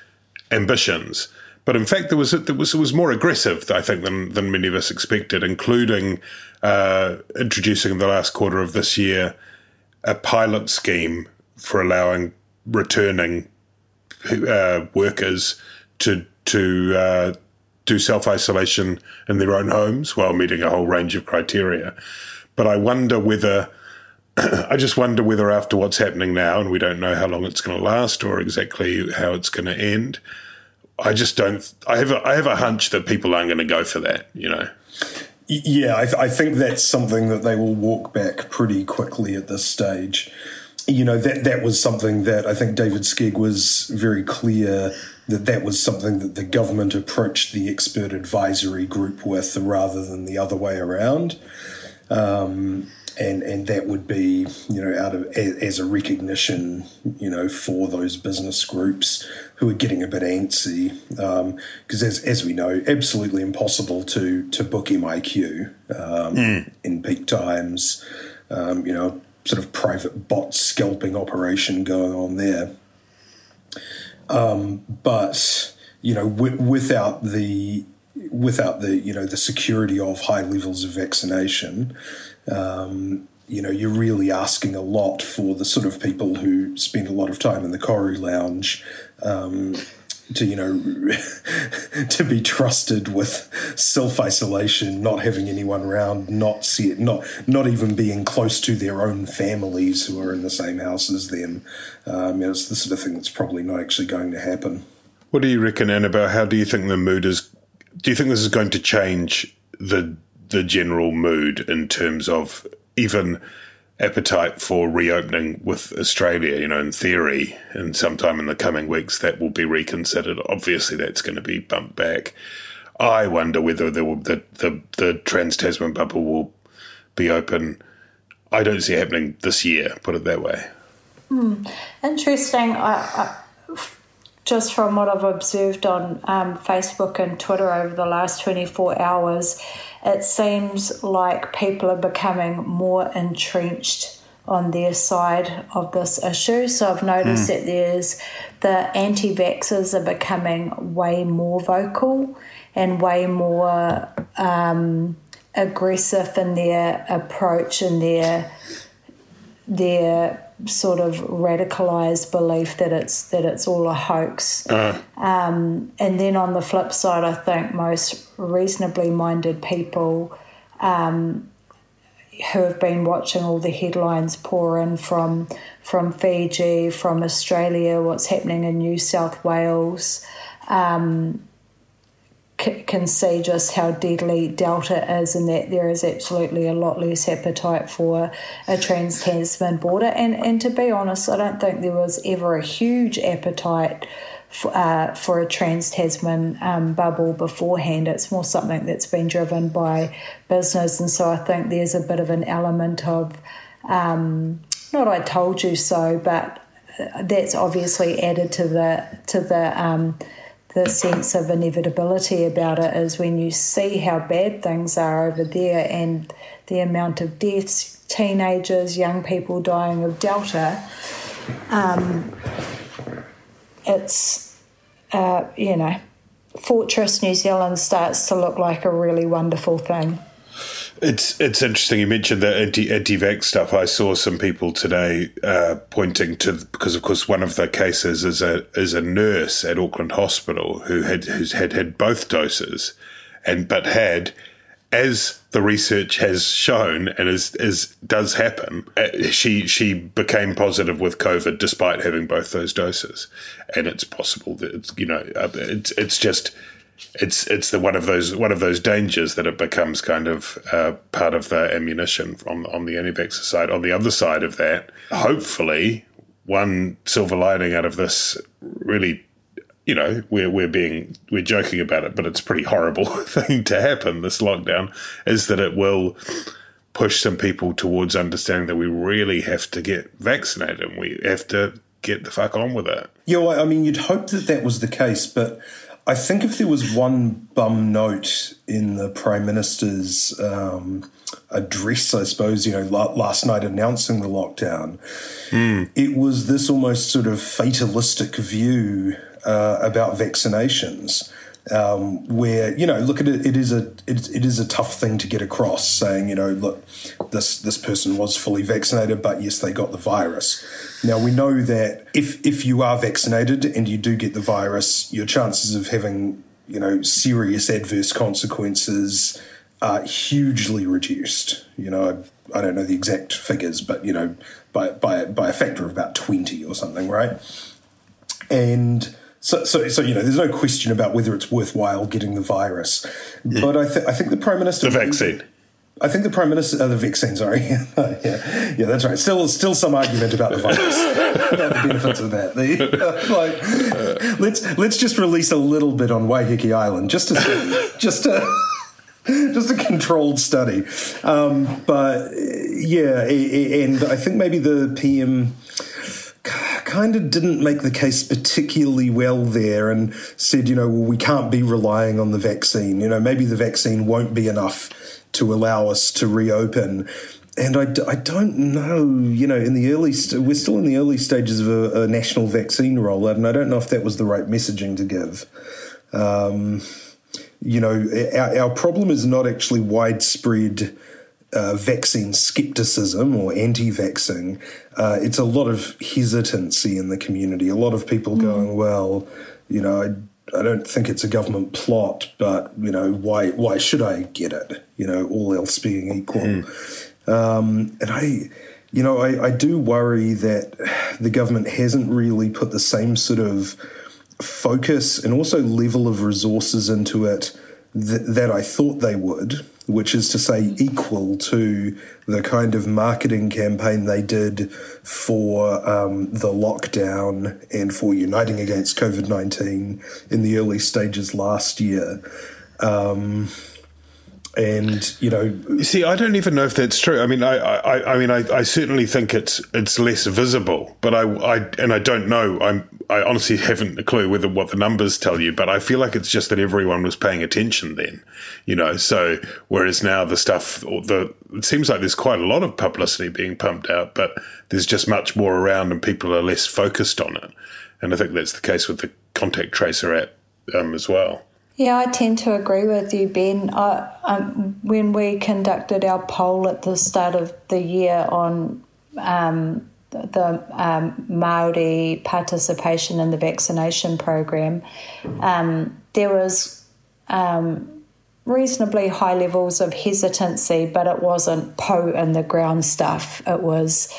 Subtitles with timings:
[0.51, 1.29] ambitions.
[1.65, 4.53] But in fact, there was there was it was more aggressive, I think, than than
[4.53, 6.21] many of us expected, including
[6.63, 9.35] uh, introducing in the last quarter of this year
[10.05, 12.33] a pilot scheme for allowing
[12.67, 13.49] returning
[14.31, 15.61] uh, workers
[15.99, 17.35] to to uh,
[17.87, 21.95] do self isolation in their own homes while meeting a whole range of criteria.
[22.55, 23.71] But I wonder whether
[24.69, 27.61] I just wonder whether after what's happening now, and we don't know how long it's
[27.61, 30.19] going to last or exactly how it's going to end,
[30.99, 31.73] I just don't.
[31.87, 34.29] I have a, I have a hunch that people aren't going to go for that.
[34.35, 34.69] You know.
[35.49, 39.47] Yeah, I, th- I think that's something that they will walk back pretty quickly at
[39.47, 40.31] this stage.
[40.89, 44.95] You know that that was something that I think David Skegg was very clear
[45.29, 50.25] that that was something that the government approached the expert advisory group with rather than
[50.25, 51.39] the other way around.
[52.09, 56.87] Um, and and that would be you know out of as, a recognition
[57.19, 59.27] you know for those business groups
[59.57, 64.49] who are getting a bit antsy because um, as as we know absolutely impossible to
[64.51, 66.73] to book MIQ um, mm.
[66.85, 68.05] in peak times
[68.51, 72.75] um, you know sort of private bot scalping operation going on there
[74.29, 77.85] um, but you know w- without the
[78.39, 81.97] without the you know the security of high levels of vaccination
[82.51, 87.07] um, you know, you're really asking a lot for the sort of people who spend
[87.07, 88.85] a lot of time in the Koru Lounge
[89.23, 89.77] um,
[90.35, 90.81] to, you know,
[92.09, 97.69] to be trusted with self isolation, not having anyone around, not see it, not not
[97.69, 101.65] even being close to their own families who are in the same house as them.
[102.05, 104.85] Um, it's the sort of thing that's probably not actually going to happen.
[105.31, 106.29] What do you reckon, Annabelle?
[106.29, 107.49] How do you think the mood is?
[107.99, 110.17] Do you think this is going to change the
[110.49, 113.41] the general mood in terms of even
[113.99, 116.59] appetite for reopening with Australia.
[116.59, 120.39] You know, in theory, and sometime in the coming weeks, that will be reconsidered.
[120.49, 122.35] Obviously, that's going to be bumped back.
[122.99, 126.55] I wonder whether will, the, the, the Trans Tasman bubble will
[127.15, 127.83] be open.
[128.51, 130.67] I don't see it happening this year, put it that way.
[131.29, 131.65] Hmm.
[132.03, 132.73] Interesting.
[132.73, 133.37] I, I,
[134.47, 139.61] just from what I've observed on um, Facebook and Twitter over the last 24 hours,
[140.05, 146.69] it seems like people are becoming more entrenched on their side of this issue.
[146.69, 147.47] So I've noticed mm.
[147.49, 148.21] that there's
[148.61, 152.39] the anti vaxxers are becoming way more vocal
[152.77, 155.17] and way more um,
[155.57, 158.53] aggressive in their approach and their
[159.67, 164.67] their sort of radicalized belief that it's that it's all a hoax.
[164.69, 165.01] Uh.
[165.17, 170.37] Um, and then on the flip side, I think most reasonably minded people
[170.81, 171.51] um,
[172.53, 175.49] who have been watching all the headlines pour in from
[175.83, 180.25] from Fiji, from Australia, what's happening in New South Wales.
[180.69, 181.47] um,
[182.61, 186.99] c- can see just how deadly Delta is, and that there is absolutely a lot
[186.99, 188.33] less appetite for
[188.69, 190.07] a trans Tasman border.
[190.07, 194.07] And and to be honest, I don't think there was ever a huge appetite.
[194.49, 198.07] For, uh, for a trans Tasman um, bubble beforehand.
[198.07, 200.17] It's more something that's been driven by
[200.49, 203.33] business, and so I think there's a bit of an element of
[203.89, 204.61] um,
[204.93, 206.63] not I told you so, but
[207.23, 210.19] that's obviously added to the to the um,
[210.77, 215.43] the sense of inevitability about it is when you see how bad things are over
[215.43, 216.31] there and
[216.67, 220.87] the amount of deaths, teenagers, young people dying of Delta.
[221.71, 222.31] Um,
[223.87, 224.61] it's
[225.13, 225.99] uh, you know,
[226.61, 230.19] Fortress New Zealand starts to look like a really wonderful thing.
[231.03, 233.75] It's it's interesting you mentioned the anti anti vax stuff.
[233.75, 238.25] I saw some people today uh, pointing to because of course one of the cases
[238.25, 242.95] is a is a nurse at Auckland Hospital who had who's had had both doses,
[243.45, 244.33] and but had
[244.91, 251.01] as the research has shown and as as does happen, uh, she she became positive
[251.01, 253.27] with COVID despite having both those doses,
[253.75, 256.57] and it's possible that it's, you know uh, it's it's just
[257.15, 260.59] it's it's the one of those one of those dangers that it becomes kind of
[260.73, 263.71] uh, part of the ammunition on on the anti-vaxxer side.
[263.71, 266.05] On the other side of that, hopefully,
[266.45, 269.25] one silver lining out of this really,
[269.85, 273.65] you know, we're we're being we're joking about it, but it's a pretty horrible thing
[273.65, 274.23] to happen.
[274.23, 274.95] This lockdown
[275.27, 276.17] is that it will
[276.93, 281.47] push some people towards understanding that we really have to get vaccinated and we have
[281.47, 283.11] to get the fuck on with it.
[283.27, 285.61] Yeah, I mean, you'd hope that that was the case, but
[286.09, 291.11] I think if there was one bum note in the Prime Minister's um,
[291.51, 294.99] address, I suppose, you know, last night announcing the lockdown,
[295.51, 295.91] mm.
[295.97, 301.33] it was this almost sort of fatalistic view uh, about vaccinations
[301.71, 303.45] um, where you know, look at it.
[303.45, 306.51] It is a it, it is a tough thing to get across, saying you know,
[306.51, 306.85] look,
[307.31, 310.65] this this person was fully vaccinated, but yes, they got the virus.
[311.03, 315.13] Now we know that if if you are vaccinated and you do get the virus,
[315.13, 319.41] your chances of having you know serious adverse consequences
[319.83, 321.67] are hugely reduced.
[321.77, 322.25] You know,
[322.55, 324.37] I, I don't know the exact figures, but you know,
[324.73, 327.41] by by by a factor of about twenty or something, right?
[328.49, 332.41] And so, so, so you know, there's no question about whether it's worthwhile getting the
[332.41, 333.07] virus.
[333.47, 333.61] Mm.
[333.61, 335.41] But I, th- I think the prime minister, the vaccine.
[336.01, 337.37] I think the prime minister, uh, the vaccine.
[337.37, 339.17] Sorry, yeah, yeah, that's right.
[339.17, 341.01] Still, still some argument about the virus,
[341.53, 342.57] about the benefits of that.
[342.57, 347.93] The, uh, like, let's let's just release a little bit on Waiheke Island, just to
[348.01, 348.41] just to
[349.27, 350.83] just a controlled study.
[351.23, 355.55] Um, but yeah, and I think maybe the PM
[356.87, 361.17] kind of didn't make the case particularly well there and said, you know, well, we
[361.17, 363.01] can't be relying on the vaccine.
[363.01, 364.91] You know, maybe the vaccine won't be enough
[365.33, 367.09] to allow us to reopen.
[367.59, 370.97] And I, I don't know, you know, in the early, we we're still in the
[370.97, 374.19] early stages of a, a, national vaccine rollout, and I don't know if that was
[374.19, 375.47] the right messaging to give.
[376.13, 376.83] Um,
[377.63, 380.97] you know, our, our problem is not actually widespread
[381.57, 384.61] uh, vaccine skepticism or anti vaxxing,
[384.97, 387.69] uh, it's a lot of hesitancy in the community.
[387.69, 388.43] A lot of people mm.
[388.43, 389.27] going, well,
[389.69, 393.79] you know, I, I don't think it's a government plot, but, you know, why, why
[393.79, 394.85] should I get it?
[394.97, 396.43] You know, all else being equal.
[396.43, 397.29] Mm.
[397.29, 398.51] Um, and I,
[398.93, 400.77] you know, I, I do worry that
[401.21, 403.77] the government hasn't really put the same sort of
[404.41, 407.59] focus and also level of resources into it
[407.95, 411.97] th- that I thought they would which is to say equal to
[412.27, 418.99] the kind of marketing campaign they did for um, the lockdown and for uniting against
[418.99, 422.21] COVID 19 in the early stages last year.
[422.81, 423.49] Um,
[424.57, 427.21] and you know, see, I don't even know if that's true.
[427.21, 431.15] I mean, I, I, I mean, I, I certainly think it's it's less visible, but
[431.15, 432.59] I, I, and I don't know.
[432.61, 435.99] I'm, I honestly haven't a clue whether what the numbers tell you, but I feel
[435.99, 438.25] like it's just that everyone was paying attention then,
[438.65, 438.97] you know.
[438.97, 439.39] So
[439.69, 443.57] whereas now the stuff, the it seems like there's quite a lot of publicity being
[443.57, 444.33] pumped out, but
[444.71, 447.51] there's just much more around, and people are less focused on it.
[448.01, 450.31] And I think that's the case with the contact tracer app
[450.75, 451.46] um, as well.
[451.77, 453.69] Yeah, I tend to agree with you, Ben.
[453.73, 458.83] I, um, when we conducted our poll at the start of the year on
[459.19, 464.83] um, the um, Maori participation in the vaccination program,
[465.41, 466.83] um, there was
[467.29, 468.05] um,
[468.47, 473.43] reasonably high levels of hesitancy, but it wasn't po in the ground stuff.
[473.47, 474.13] It was.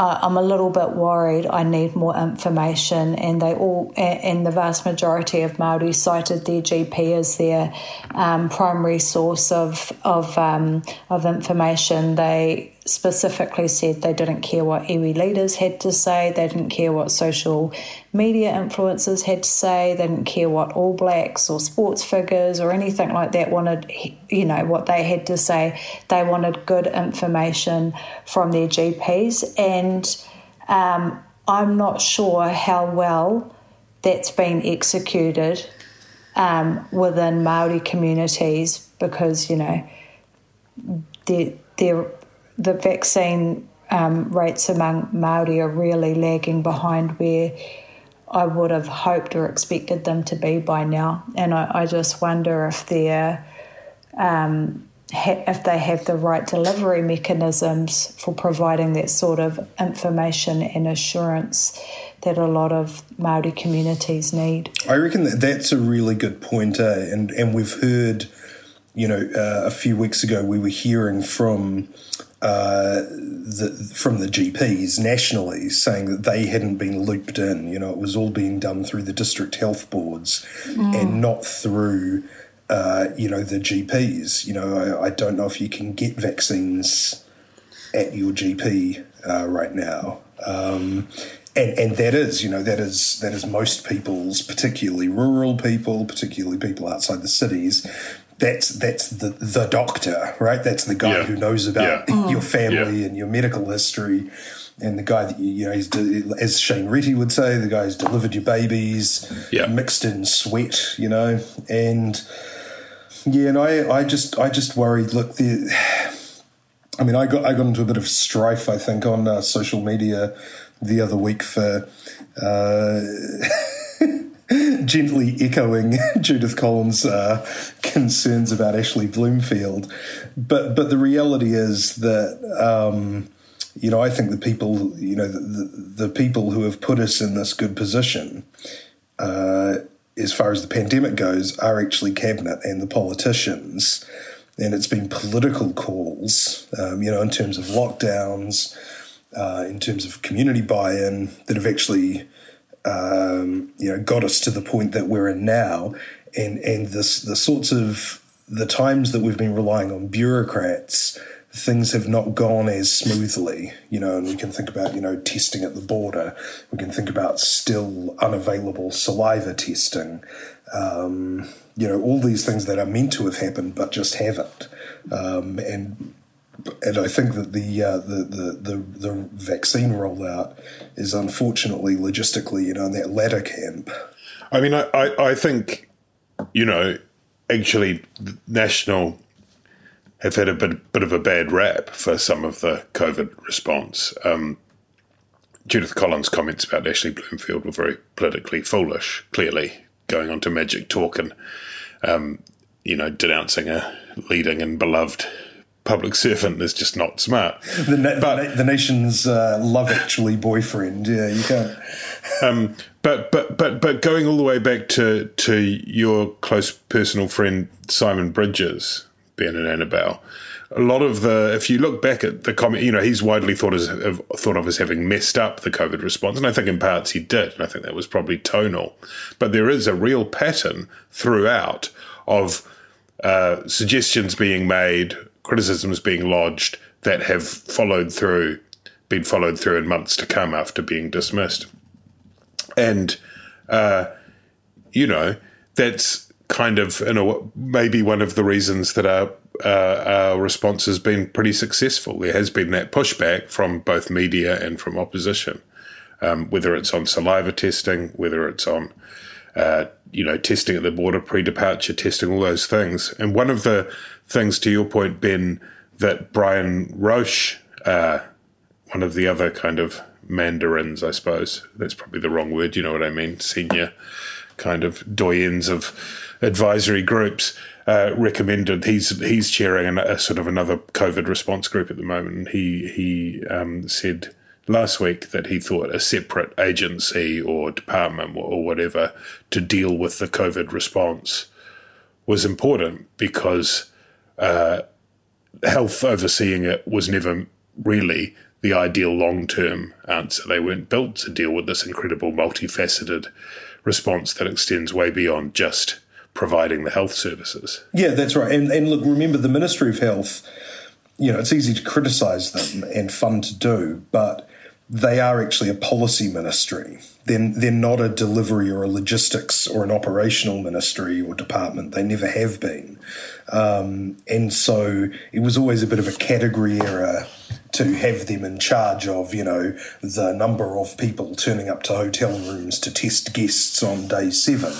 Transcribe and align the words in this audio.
Uh, 0.00 0.18
I'm 0.22 0.38
a 0.38 0.42
little 0.42 0.70
bit 0.70 0.92
worried. 0.92 1.46
I 1.46 1.62
need 1.62 1.94
more 1.94 2.16
information, 2.16 3.16
and 3.16 3.42
they 3.42 3.52
all 3.52 3.92
and 3.98 4.46
the 4.46 4.50
vast 4.50 4.86
majority 4.86 5.42
of 5.42 5.58
Maori 5.58 5.92
cited 5.92 6.46
their 6.46 6.62
GP 6.62 7.18
as 7.18 7.36
their 7.36 7.70
um, 8.14 8.48
primary 8.48 8.98
source 8.98 9.52
of 9.52 9.92
of 10.02 10.38
um, 10.38 10.82
of 11.10 11.26
information. 11.26 12.14
They 12.14 12.72
specifically 12.86 13.68
said 13.68 14.00
they 14.00 14.12
didn't 14.12 14.40
care 14.40 14.64
what 14.64 14.82
iwi 14.84 15.16
leaders 15.16 15.56
had 15.56 15.80
to 15.80 15.92
say. 15.92 16.32
They 16.34 16.48
didn't 16.48 16.70
care 16.70 16.92
what 16.92 17.10
social 17.10 17.72
media 18.12 18.52
influencers 18.52 19.22
had 19.22 19.42
to 19.42 19.48
say. 19.48 19.94
They 19.96 20.06
didn't 20.06 20.24
care 20.24 20.48
what 20.48 20.72
All 20.72 20.94
Blacks 20.94 21.50
or 21.50 21.60
sports 21.60 22.02
figures 22.02 22.58
or 22.58 22.72
anything 22.72 23.12
like 23.12 23.32
that 23.32 23.50
wanted. 23.50 23.90
You 24.28 24.44
know 24.44 24.64
what 24.64 24.86
they 24.86 25.02
had 25.02 25.26
to 25.26 25.36
say. 25.36 25.80
They 26.08 26.22
wanted 26.22 26.64
good 26.66 26.86
information 26.86 27.92
from 28.26 28.52
their 28.52 28.68
GPs 28.68 29.58
and 29.58 30.04
um, 30.68 31.22
I'm 31.46 31.76
not 31.76 32.00
sure 32.00 32.48
how 32.48 32.90
well 32.90 33.54
that's 34.02 34.30
been 34.30 34.64
executed 34.64 35.66
um, 36.36 36.88
within 36.92 37.42
Maori 37.42 37.80
communities 37.80 38.88
because 38.98 39.50
you 39.50 39.56
know 39.56 39.88
the 41.26 41.54
the 42.60 42.74
vaccine 42.74 43.68
um, 43.90 44.30
rates 44.30 44.68
among 44.68 45.08
Maori 45.12 45.60
are 45.60 45.68
really 45.68 46.14
lagging 46.14 46.62
behind 46.62 47.18
where 47.18 47.52
I 48.30 48.46
would 48.46 48.70
have 48.70 48.86
hoped 48.86 49.34
or 49.34 49.46
expected 49.46 50.04
them 50.04 50.22
to 50.24 50.36
be 50.36 50.58
by 50.58 50.84
now, 50.84 51.24
and 51.36 51.52
I, 51.52 51.70
I 51.74 51.86
just 51.86 52.22
wonder 52.22 52.66
if 52.66 52.86
they're 52.86 53.44
um, 54.16 54.88
if 55.12 55.64
they 55.64 55.78
have 55.78 56.04
the 56.04 56.14
right 56.14 56.46
delivery 56.46 57.02
mechanisms 57.02 58.14
for 58.18 58.32
providing 58.32 58.92
that 58.92 59.10
sort 59.10 59.40
of 59.40 59.68
information 59.80 60.62
and 60.62 60.86
assurance 60.86 61.80
that 62.22 62.38
a 62.38 62.46
lot 62.46 62.70
of 62.70 63.02
Maori 63.18 63.50
communities 63.50 64.32
need. 64.32 64.70
I 64.88 64.96
reckon 64.96 65.24
that 65.24 65.40
that's 65.40 65.72
a 65.72 65.78
really 65.78 66.14
good 66.14 66.40
point, 66.40 66.78
eh? 66.78 67.12
and 67.12 67.30
and 67.32 67.54
we've 67.54 67.80
heard, 67.80 68.26
you 68.94 69.08
know, 69.08 69.28
uh, 69.34 69.66
a 69.66 69.70
few 69.70 69.96
weeks 69.96 70.22
ago 70.22 70.44
we 70.44 70.58
were 70.58 70.68
hearing 70.68 71.22
from. 71.22 71.88
Uh, 72.42 73.02
the, 73.10 73.90
from 73.94 74.18
the 74.18 74.26
GPs 74.26 74.98
nationally 74.98 75.68
saying 75.68 76.06
that 76.06 76.22
they 76.22 76.46
hadn't 76.46 76.76
been 76.76 77.02
looped 77.02 77.38
in. 77.38 77.68
You 77.68 77.78
know, 77.78 77.90
it 77.90 77.98
was 77.98 78.16
all 78.16 78.30
being 78.30 78.58
done 78.58 78.82
through 78.82 79.02
the 79.02 79.12
district 79.12 79.56
health 79.56 79.90
boards 79.90 80.46
mm. 80.64 80.98
and 80.98 81.20
not 81.20 81.44
through 81.44 82.22
uh, 82.70 83.08
you 83.16 83.28
know, 83.28 83.42
the 83.42 83.58
GPs. 83.58 84.46
You 84.46 84.54
know, 84.54 84.98
I, 85.00 85.06
I, 85.06 85.10
don't 85.10 85.36
know 85.36 85.46
if 85.46 85.60
you 85.60 85.68
can 85.68 85.92
get 85.92 86.14
vaccines 86.14 87.24
at 87.92 88.14
your 88.14 88.30
GP 88.32 89.04
uh, 89.28 89.46
right 89.48 89.74
now. 89.74 90.20
Um, 90.46 91.08
and, 91.56 91.76
and 91.78 91.96
that 91.96 92.14
is, 92.14 92.44
you 92.44 92.48
know, 92.48 92.62
that 92.62 92.78
is 92.78 93.18
that 93.20 93.32
is 93.32 93.44
most 93.44 93.84
people's, 93.84 94.40
particularly 94.40 95.08
rural 95.08 95.56
people, 95.56 96.04
particularly 96.04 96.58
people 96.58 96.86
outside 96.86 97.22
the 97.22 97.28
cities. 97.28 97.84
That's 98.40 98.70
that's 98.70 99.10
the 99.10 99.30
the 99.30 99.66
doctor, 99.66 100.34
right? 100.40 100.64
That's 100.64 100.84
the 100.84 100.94
guy 100.94 101.18
yeah. 101.18 101.24
who 101.24 101.36
knows 101.36 101.66
about 101.66 102.08
yeah. 102.08 102.28
your 102.34 102.40
family 102.40 103.00
yeah. 103.00 103.06
and 103.06 103.16
your 103.16 103.26
medical 103.26 103.70
history 103.70 104.30
and 104.82 104.98
the 104.98 105.02
guy 105.02 105.26
that 105.26 105.38
you, 105.38 105.52
you 105.52 105.66
know, 105.66 105.72
he's 105.72 105.88
de- 105.88 106.24
as 106.40 106.58
Shane 106.58 106.86
Reti 106.86 107.14
would 107.14 107.32
say, 107.32 107.58
the 107.58 107.68
guy 107.68 107.84
who's 107.84 107.96
delivered 107.96 108.34
your 108.34 108.44
babies, 108.44 109.30
mixed 109.52 110.04
in 110.04 110.24
sweat, 110.24 110.94
you 110.98 111.08
know, 111.08 111.40
and 111.68 112.22
yeah, 113.26 113.48
and 113.48 113.58
I, 113.58 113.88
I 113.90 114.04
just, 114.04 114.38
I 114.38 114.48
just 114.48 114.76
worried. 114.76 115.12
Look, 115.12 115.34
the, 115.34 115.70
I 116.98 117.04
mean, 117.04 117.16
I 117.16 117.26
got, 117.26 117.44
I 117.44 117.52
got 117.52 117.66
into 117.66 117.82
a 117.82 117.84
bit 117.84 117.96
of 117.96 118.08
strife, 118.08 118.68
I 118.68 118.78
think, 118.78 119.04
on 119.04 119.28
uh, 119.28 119.42
social 119.42 119.82
media 119.82 120.34
the 120.80 121.00
other 121.00 121.16
week 121.16 121.42
for 121.42 121.88
uh, 122.40 123.00
gently 124.84 125.36
echoing 125.40 125.98
Judith 126.20 126.56
Collins' 126.56 127.04
uh, 127.04 127.46
concerns 127.82 128.52
about 128.52 128.74
Ashley 128.74 129.06
Bloomfield. 129.06 129.92
But, 130.36 130.74
but 130.74 130.90
the 130.90 130.98
reality 130.98 131.54
is 131.54 131.96
that. 131.96 132.38
Um, 132.60 133.28
you 133.76 133.88
know, 133.88 134.00
I 134.00 134.10
think 134.10 134.32
the 134.32 134.36
people, 134.36 134.98
you 134.98 135.14
know, 135.14 135.28
the, 135.28 135.70
the, 136.06 136.08
people 136.08 136.50
who 136.50 136.64
have 136.64 136.80
put 136.80 136.98
us 136.98 137.20
in 137.20 137.36
this 137.36 137.54
good 137.54 137.76
position 137.76 138.42
uh, 139.20 139.76
as 140.16 140.32
far 140.32 140.50
as 140.50 140.62
the 140.62 140.68
pandemic 140.68 141.14
goes, 141.14 141.58
are 141.58 141.80
actually 141.80 142.12
cabinet 142.12 142.58
and 142.62 142.80
the 142.80 142.86
politicians. 142.86 144.04
And 144.58 144.74
it's 144.74 144.86
been 144.86 145.08
political 145.08 145.72
calls, 145.72 146.66
um, 146.78 147.02
you 147.02 147.10
know, 147.10 147.22
in 147.22 147.30
terms 147.30 147.56
of 147.56 147.64
lockdowns, 147.66 148.76
uh, 149.36 149.64
in 149.68 149.78
terms 149.80 150.04
of 150.04 150.22
community 150.22 150.60
buy-in, 150.60 151.30
that 151.46 151.56
have 151.56 151.66
actually, 151.66 152.28
um, 152.84 153.72
you 153.78 153.90
know, 153.90 153.98
got 153.98 154.24
us 154.24 154.40
to 154.40 154.50
the 154.50 154.62
point 154.62 154.92
that 154.92 155.06
we're 155.06 155.28
in 155.28 155.44
now. 155.44 155.94
And 156.36 156.58
and 156.58 156.88
this 156.88 157.22
the 157.22 157.36
sorts 157.36 157.72
of 157.72 158.22
the 158.48 158.66
times 158.66 159.12
that 159.12 159.20
we've 159.20 159.36
been 159.36 159.54
relying 159.54 159.90
on 159.92 160.08
bureaucrats 160.08 161.18
things 161.52 161.92
have 161.92 162.06
not 162.06 162.34
gone 162.34 162.68
as 162.68 162.90
smoothly, 162.92 163.72
you 163.88 163.98
know, 163.98 164.16
and 164.16 164.26
we 164.26 164.36
can 164.36 164.52
think 164.52 164.68
about, 164.68 164.94
you 164.94 165.00
know, 165.00 165.16
testing 165.16 165.64
at 165.64 165.74
the 165.74 165.80
border. 165.80 166.36
We 166.70 166.78
can 166.78 166.92
think 166.92 167.10
about 167.10 167.40
still 167.40 168.14
unavailable 168.20 168.92
saliva 168.92 169.54
testing. 169.54 170.22
Um, 170.72 171.48
you 171.76 171.88
know, 171.88 172.00
all 172.00 172.20
these 172.20 172.46
things 172.46 172.66
that 172.66 172.78
are 172.78 172.86
meant 172.86 173.12
to 173.14 173.24
have 173.24 173.38
happened 173.38 173.74
but 173.74 173.90
just 173.90 174.14
haven't. 174.16 174.68
Um, 175.10 175.58
and 175.58 176.14
and 176.82 176.98
I 176.98 177.08
think 177.08 177.34
that 177.34 177.52
the, 177.52 177.82
uh, 177.82 177.98
the, 177.98 178.24
the 178.24 178.52
the 178.60 178.76
the 178.76 179.28
vaccine 179.32 179.90
rollout 179.90 180.58
is 180.96 181.14
unfortunately 181.14 181.96
logistically, 181.96 182.66
you 182.66 182.74
know, 182.74 182.86
in 182.86 182.92
that 182.92 183.10
latter 183.10 183.40
camp. 183.40 183.90
I 184.52 184.60
mean, 184.60 184.74
I, 184.74 184.88
I, 184.92 185.30
I 185.30 185.34
think, 185.34 185.88
you 186.52 186.64
know, 186.64 186.98
actually, 187.48 188.02
national 188.48 189.18
have 190.18 190.34
had 190.34 190.48
a 190.48 190.54
bit, 190.54 190.92
bit 190.92 191.02
of 191.02 191.12
a 191.12 191.18
bad 191.18 191.52
rap 191.52 191.90
for 191.90 192.18
some 192.18 192.44
of 192.44 192.60
the 192.60 192.84
COVID 192.92 193.36
response. 193.46 194.12
Um, 194.24 194.58
Judith 195.66 195.94
Collins' 195.94 196.28
comments 196.28 196.64
about 196.64 196.86
Ashley 196.86 197.10
Bloomfield 197.10 197.64
were 197.64 197.70
very 197.70 197.96
politically 198.16 198.60
foolish, 198.62 199.24
clearly, 199.30 199.84
going 200.08 200.30
on 200.30 200.40
to 200.40 200.50
Magic 200.50 200.88
Talk 200.88 201.18
and, 201.18 201.32
um, 202.02 202.42
you 202.84 202.96
know, 202.96 203.08
denouncing 203.08 203.68
a 203.68 203.96
leading 204.28 204.60
and 204.60 204.78
beloved 204.78 205.26
public 205.84 206.14
servant 206.14 206.60
is 206.60 206.72
just 206.74 206.96
not 206.96 207.20
smart. 207.20 207.60
The, 207.62 207.96
na- 207.96 208.20
but, 208.20 208.36
the, 208.36 208.48
na- 208.48 208.54
the 208.56 208.64
nation's 208.64 209.26
uh, 209.26 209.58
love 209.62 209.90
actually 209.90 210.36
boyfriend, 210.36 211.06
yeah, 211.06 211.28
you 211.28 211.42
can't. 211.42 211.78
um, 212.42 212.76
but 213.02 213.32
but 213.32 213.56
but 213.56 213.80
but 213.80 214.02
going 214.02 214.26
all 214.26 214.36
the 214.36 214.42
way 214.42 214.58
back 214.58 214.88
to 214.90 215.26
to 215.26 215.58
your 215.58 216.30
close 216.40 216.70
personal 216.70 217.28
friend 217.28 217.68
Simon 217.88 218.30
Bridges, 218.30 219.06
Ben 219.36 219.56
and 219.56 219.66
Annabelle. 219.66 220.22
A 220.76 220.80
lot 220.80 221.02
of 221.02 221.22
the, 221.22 221.52
if 221.52 221.68
you 221.68 221.78
look 221.78 222.00
back 222.00 222.22
at 222.22 222.44
the 222.44 222.54
comment, 222.54 222.84
you 222.84 222.92
know, 222.92 223.02
he's 223.02 223.24
widely 223.24 223.56
thought 223.56 223.74
as 223.74 223.88
thought 224.36 224.56
of 224.56 224.68
as 224.68 224.76
having 224.76 225.08
messed 225.08 225.36
up 225.36 225.60
the 225.60 225.70
COVID 225.70 226.00
response, 226.00 226.36
and 226.36 226.46
I 226.46 226.52
think 226.52 226.68
in 226.68 226.78
parts 226.78 227.10
he 227.10 227.18
did, 227.18 227.54
and 227.54 227.62
I 227.62 227.66
think 227.66 227.84
that 227.84 227.94
was 227.94 228.06
probably 228.06 228.38
tonal. 228.38 228.94
But 229.40 229.50
there 229.50 229.68
is 229.68 229.88
a 229.88 229.94
real 229.94 230.24
pattern 230.24 230.88
throughout 231.10 231.90
of 232.28 232.68
uh, 233.24 233.66
suggestions 233.66 234.36
being 234.36 234.68
made, 234.68 235.16
criticisms 235.42 236.00
being 236.00 236.28
lodged 236.28 236.78
that 237.02 237.22
have 237.22 237.46
followed 237.46 238.12
through, 238.12 238.60
been 239.08 239.24
followed 239.24 239.58
through 239.58 239.78
in 239.78 239.88
months 239.88 240.16
to 240.16 240.26
come 240.26 240.54
after 240.54 240.82
being 240.82 241.10
dismissed, 241.10 241.66
and 242.76 243.18
uh, 243.68 244.06
you 244.92 245.06
know 245.06 245.36
that's 245.74 246.32
kind 246.48 246.78
of 246.78 247.00
you 247.00 247.14
know 247.14 247.50
maybe 247.54 248.02
one 248.02 248.20
of 248.20 248.34
the 248.34 248.44
reasons 248.44 248.94
that 248.94 249.06
our 249.06 249.30
uh, 249.64 250.04
our 250.06 250.40
response 250.40 250.86
has 250.86 250.98
been 250.98 251.28
pretty 251.28 251.52
successful. 251.52 252.18
There 252.18 252.32
has 252.32 252.50
been 252.50 252.70
that 252.70 252.92
pushback 252.92 253.50
from 253.50 253.80
both 253.80 254.10
media 254.10 254.64
and 254.64 254.80
from 254.80 254.98
opposition, 254.98 255.60
um, 256.20 256.48
whether 256.50 256.74
it's 256.74 256.94
on 256.94 257.06
saliva 257.06 257.52
testing, 257.52 258.08
whether 258.10 258.48
it's 258.48 258.66
on 258.66 258.92
uh, 259.56 259.86
you 260.12 260.24
know 260.24 260.36
testing 260.38 260.76
at 260.76 260.82
the 260.82 260.90
border, 260.90 261.20
pre-departure 261.20 261.92
testing, 261.92 262.32
all 262.32 262.40
those 262.40 262.66
things. 262.66 263.14
And 263.18 263.34
one 263.34 263.50
of 263.50 263.62
the 263.62 263.92
things, 264.30 264.58
to 264.60 264.70
your 264.70 264.84
point, 264.84 265.20
Ben, 265.20 265.60
that 265.98 266.32
Brian 266.32 266.90
Roche, 266.96 267.58
uh, 267.84 268.20
one 268.92 269.02
of 269.02 269.14
the 269.14 269.26
other 269.26 269.50
kind 269.50 269.78
of 269.78 270.00
mandarins, 270.26 271.02
I 271.02 271.10
suppose 271.10 271.66
that's 271.76 271.94
probably 271.94 272.20
the 272.20 272.30
wrong 272.30 272.52
word. 272.52 272.76
You 272.76 272.82
know 272.82 272.92
what 272.92 273.02
I 273.02 273.10
mean? 273.10 273.40
Senior 273.40 273.92
kind 274.56 274.84
of 274.84 275.00
doyens 275.00 275.68
of 275.68 275.98
advisory 276.42 277.02
groups 277.02 277.58
uh, 277.86 278.12
recommended. 278.16 278.84
He's 278.84 279.18
he's 279.20 279.50
chairing 279.50 279.98
a, 279.98 280.02
a, 280.02 280.18
sort 280.18 280.38
of 280.38 280.46
another 280.46 280.76
COVID 280.76 281.26
response 281.26 281.66
group 281.66 281.90
at 281.90 281.96
the 281.96 282.02
moment. 282.02 282.50
He 282.50 282.88
he 282.88 283.44
um, 283.46 283.88
said 283.88 284.34
last 284.68 285.00
week 285.00 285.30
that 285.30 285.46
he 285.46 285.58
thought 285.58 285.94
a 285.94 285.98
separate 285.98 286.56
agency 286.58 287.40
or 287.40 287.72
department 287.72 288.36
or 288.36 288.64
whatever 288.64 289.12
to 289.50 289.60
deal 289.60 289.96
with 289.96 290.18
the 290.18 290.28
COVID 290.28 290.72
response 290.72 291.46
was 292.26 292.44
important 292.44 293.08
because 293.16 293.89
uh, 294.40 294.82
health 295.62 296.02
overseeing 296.02 296.64
it 296.64 296.86
was 296.88 297.08
never 297.08 297.46
really 297.84 298.34
the 298.62 298.72
ideal 298.72 299.12
long 299.12 299.46
term 299.46 299.94
answer. 300.08 300.42
They 300.48 300.60
weren't 300.60 300.88
built 300.88 301.16
to 301.16 301.30
deal 301.30 301.52
with 301.52 301.66
this 301.66 301.86
incredible 301.86 302.32
multifaceted 302.32 303.26
response 303.84 304.34
that 304.34 304.46
extends 304.46 304.92
way 304.92 305.10
beyond 305.10 305.54
just 305.54 306.00
providing 306.34 306.84
the 306.84 306.90
health 306.90 307.12
services. 307.12 307.84
Yeah, 307.92 308.08
that's 308.08 308.36
right. 308.36 308.52
And, 308.52 308.70
and 308.70 308.88
look, 308.88 309.04
remember 309.04 309.38
the 309.38 309.48
Ministry 309.48 309.90
of 309.90 309.98
Health, 309.98 310.46
you 311.18 311.32
know, 311.32 311.38
it's 311.38 311.52
easy 311.52 311.74
to 311.74 311.82
criticise 311.82 312.52
them 312.52 312.84
and 312.94 313.12
fun 313.12 313.40
to 313.42 313.54
do, 313.54 314.02
but 314.10 314.48
they 314.92 315.20
are 315.20 315.40
actually 315.40 315.70
a 315.70 315.74
policy 315.74 316.28
ministry. 316.28 316.98
They're, 317.24 317.52
they're 317.54 317.70
not 317.70 318.00
a 318.00 318.08
delivery 318.08 318.70
or 318.70 318.82
a 318.82 318.88
logistics 318.88 319.68
or 319.68 319.84
an 319.84 319.92
operational 319.92 320.60
ministry 320.60 321.22
or 321.22 321.34
department. 321.34 321.94
They 321.94 322.02
never 322.02 322.26
have 322.26 322.58
been. 322.58 322.98
Um, 323.52 324.16
and 324.28 324.52
so 324.52 325.08
it 325.32 325.40
was 325.40 325.56
always 325.56 325.84
a 325.84 325.86
bit 325.86 326.00
of 326.00 326.08
a 326.08 326.12
category 326.12 326.80
error 326.80 327.28
to 327.72 327.84
have 327.84 328.26
them 328.26 328.44
in 328.44 328.58
charge 328.58 329.06
of, 329.06 329.32
you 329.32 329.44
know, 329.44 329.78
the 330.02 330.32
number 330.32 330.76
of 330.76 330.98
people 330.98 331.36
turning 331.36 331.68
up 331.68 331.84
to 331.84 331.94
hotel 331.94 332.32
rooms 332.32 332.80
to 332.80 332.92
test 332.92 333.32
guests 333.32 333.84
on 333.84 334.08
day 334.08 334.30
seven. 334.30 334.72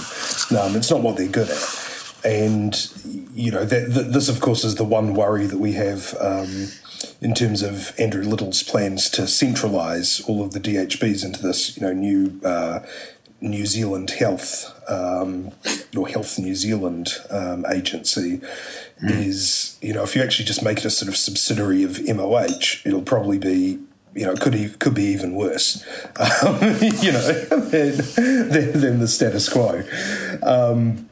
Um, 0.58 0.74
it's 0.74 0.90
not 0.90 1.02
what 1.02 1.18
they're 1.18 1.28
good 1.28 1.50
at. 1.50 1.86
And, 2.24 2.74
you 3.32 3.52
know, 3.52 3.64
that, 3.64 4.10
this, 4.12 4.28
of 4.28 4.40
course, 4.40 4.64
is 4.64 4.74
the 4.74 4.84
one 4.84 5.14
worry 5.14 5.46
that 5.46 5.58
we 5.58 5.72
have 5.74 6.16
um, 6.20 6.68
in 7.20 7.34
terms 7.34 7.62
of 7.62 7.92
Andrew 7.98 8.22
Little's 8.22 8.62
plans 8.62 9.08
to 9.10 9.22
centralise 9.22 10.26
all 10.28 10.42
of 10.42 10.52
the 10.52 10.60
DHBs 10.60 11.24
into 11.24 11.42
this, 11.42 11.76
you 11.76 11.82
know, 11.82 11.92
new 11.92 12.40
uh, 12.44 12.80
New 13.40 13.64
Zealand 13.64 14.10
Health 14.10 14.74
um, 14.88 15.52
or 15.96 16.08
Health 16.08 16.38
New 16.38 16.54
Zealand 16.54 17.14
um, 17.30 17.64
agency 17.72 18.38
mm. 18.38 19.10
is, 19.10 19.78
you 19.80 19.94
know, 19.94 20.02
if 20.02 20.14
you 20.14 20.22
actually 20.22 20.44
just 20.44 20.62
make 20.62 20.78
it 20.78 20.84
a 20.84 20.90
sort 20.90 21.08
of 21.08 21.16
subsidiary 21.16 21.82
of 21.82 22.06
MOH, 22.06 22.82
it'll 22.84 23.02
probably 23.02 23.38
be 23.38 23.78
you 24.12 24.26
know, 24.26 24.34
could 24.34 24.78
could 24.80 24.94
be 24.94 25.04
even 25.04 25.34
worse, 25.34 25.84
um, 26.42 26.58
you 27.00 27.12
know, 27.12 27.32
than, 27.60 27.96
than, 28.50 28.80
than, 28.80 28.98
the 28.98 29.06
status 29.06 29.48
quo. 29.48 29.84
Um, 30.42 31.08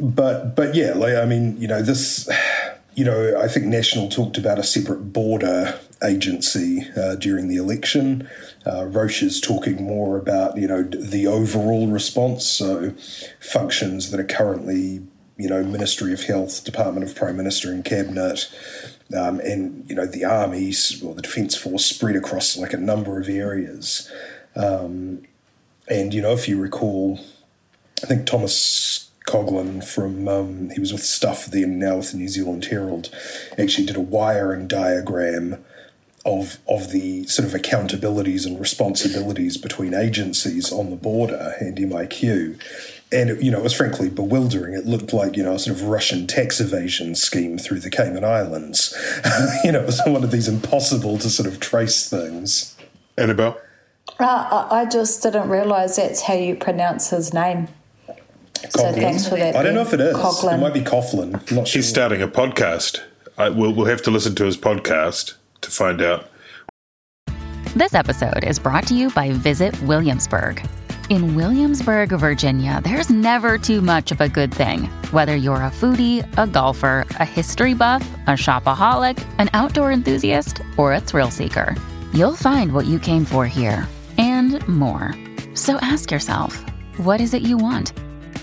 but 0.00 0.56
but 0.56 0.74
yeah, 0.74 0.92
like 0.94 1.14
I 1.14 1.24
mean, 1.24 1.56
you 1.60 1.68
know, 1.68 1.82
this 1.82 2.28
you 2.94 3.04
know, 3.04 3.40
I 3.40 3.48
think 3.48 3.66
National 3.66 4.08
talked 4.08 4.38
about 4.38 4.58
a 4.58 4.62
separate 4.62 5.12
border 5.12 5.78
agency 6.02 6.86
uh, 6.96 7.16
during 7.16 7.48
the 7.48 7.56
election. 7.56 8.28
Uh, 8.66 8.84
Roche 8.84 9.22
is 9.22 9.40
talking 9.40 9.82
more 9.82 10.16
about, 10.16 10.56
you 10.56 10.68
know, 10.68 10.82
the 10.82 11.26
overall 11.26 11.88
response, 11.88 12.44
so 12.46 12.94
functions 13.40 14.10
that 14.10 14.20
are 14.20 14.24
currently, 14.24 15.02
you 15.36 15.48
know, 15.48 15.64
Ministry 15.64 16.12
of 16.12 16.22
Health, 16.22 16.64
Department 16.64 17.08
of 17.08 17.16
Prime 17.16 17.36
Minister 17.36 17.72
and 17.72 17.84
Cabinet, 17.84 18.48
um, 19.16 19.40
and, 19.40 19.88
you 19.88 19.94
know, 19.94 20.06
the 20.06 20.24
armies 20.24 21.02
or 21.02 21.14
the 21.14 21.22
Defence 21.22 21.56
Force 21.56 21.84
spread 21.84 22.16
across 22.16 22.56
like 22.56 22.72
a 22.72 22.78
number 22.78 23.20
of 23.20 23.28
areas. 23.28 24.10
Um, 24.54 25.22
and, 25.88 26.14
you 26.14 26.22
know, 26.22 26.32
if 26.32 26.48
you 26.48 26.60
recall, 26.60 27.18
I 28.02 28.06
think 28.06 28.26
Thomas 28.26 29.03
Coughlan 29.26 29.82
from 29.82 30.28
um, 30.28 30.70
he 30.70 30.80
was 30.80 30.92
with 30.92 31.02
Stuff 31.02 31.46
then 31.46 31.78
now 31.78 31.96
with 31.96 32.12
the 32.12 32.18
New 32.18 32.28
Zealand 32.28 32.66
Herald 32.66 33.10
actually 33.58 33.86
did 33.86 33.96
a 33.96 34.00
wiring 34.00 34.68
diagram 34.68 35.64
of 36.24 36.58
of 36.68 36.90
the 36.90 37.26
sort 37.26 37.48
of 37.48 37.54
accountabilities 37.54 38.46
and 38.46 38.58
responsibilities 38.58 39.56
between 39.56 39.94
agencies 39.94 40.72
on 40.72 40.90
the 40.90 40.96
border 40.96 41.54
and 41.60 41.76
MIQ. 41.76 42.60
And 43.12 43.30
it, 43.30 43.42
you 43.42 43.50
know, 43.50 43.58
it 43.58 43.62
was 43.62 43.74
frankly 43.74 44.08
bewildering. 44.08 44.74
It 44.74 44.86
looked 44.86 45.12
like 45.12 45.36
you 45.36 45.42
know 45.42 45.54
a 45.54 45.58
sort 45.58 45.76
of 45.76 45.84
Russian 45.84 46.26
tax 46.26 46.60
evasion 46.60 47.14
scheme 47.14 47.58
through 47.58 47.80
the 47.80 47.90
Cayman 47.90 48.24
Islands. 48.24 48.94
you 49.64 49.72
know, 49.72 49.80
it 49.80 49.86
was 49.86 50.00
one 50.06 50.24
of 50.24 50.30
these 50.30 50.48
impossible 50.48 51.18
to 51.18 51.30
sort 51.30 51.46
of 51.46 51.60
trace 51.60 52.08
things. 52.08 52.76
Annabelle, 53.16 53.60
uh, 54.18 54.68
I 54.70 54.86
just 54.86 55.22
didn't 55.22 55.48
realise 55.48 55.96
that's 55.96 56.22
how 56.22 56.34
you 56.34 56.56
pronounce 56.56 57.10
his 57.10 57.32
name. 57.32 57.68
So 58.70 58.92
thanks 58.92 59.28
for 59.28 59.36
that. 59.36 59.56
I 59.56 59.62
don't 59.62 59.74
know 59.74 59.82
if 59.82 59.92
it 59.92 60.00
is. 60.00 60.16
Coughlan. 60.16 60.54
It 60.54 60.60
might 60.60 60.74
be 60.74 60.80
Coughlan. 60.80 61.32
not 61.52 61.68
sure. 61.68 61.80
He's 61.80 61.88
starting 61.88 62.22
a 62.22 62.28
podcast. 62.28 63.00
I, 63.36 63.48
we'll, 63.48 63.74
we'll 63.74 63.86
have 63.86 64.02
to 64.02 64.10
listen 64.10 64.34
to 64.36 64.44
his 64.44 64.56
podcast 64.56 65.34
to 65.60 65.70
find 65.70 66.00
out. 66.00 66.30
This 67.74 67.94
episode 67.94 68.44
is 68.44 68.58
brought 68.58 68.86
to 68.86 68.94
you 68.94 69.10
by 69.10 69.32
Visit 69.32 69.80
Williamsburg. 69.82 70.64
In 71.10 71.34
Williamsburg, 71.34 72.10
Virginia, 72.10 72.80
there's 72.82 73.10
never 73.10 73.58
too 73.58 73.82
much 73.82 74.10
of 74.10 74.20
a 74.20 74.28
good 74.28 74.54
thing. 74.54 74.84
Whether 75.10 75.36
you're 75.36 75.56
a 75.56 75.70
foodie, 75.70 76.24
a 76.38 76.46
golfer, 76.46 77.04
a 77.20 77.24
history 77.24 77.74
buff, 77.74 78.08
a 78.26 78.30
shopaholic, 78.30 79.22
an 79.38 79.50
outdoor 79.52 79.92
enthusiast, 79.92 80.62
or 80.78 80.94
a 80.94 81.00
thrill 81.00 81.30
seeker, 81.30 81.74
you'll 82.14 82.36
find 82.36 82.72
what 82.72 82.86
you 82.86 82.98
came 82.98 83.24
for 83.24 83.46
here 83.46 83.86
and 84.16 84.66
more. 84.66 85.14
So 85.54 85.76
ask 85.82 86.10
yourself, 86.10 86.64
what 86.98 87.20
is 87.20 87.34
it 87.34 87.42
you 87.42 87.58
want? 87.58 87.92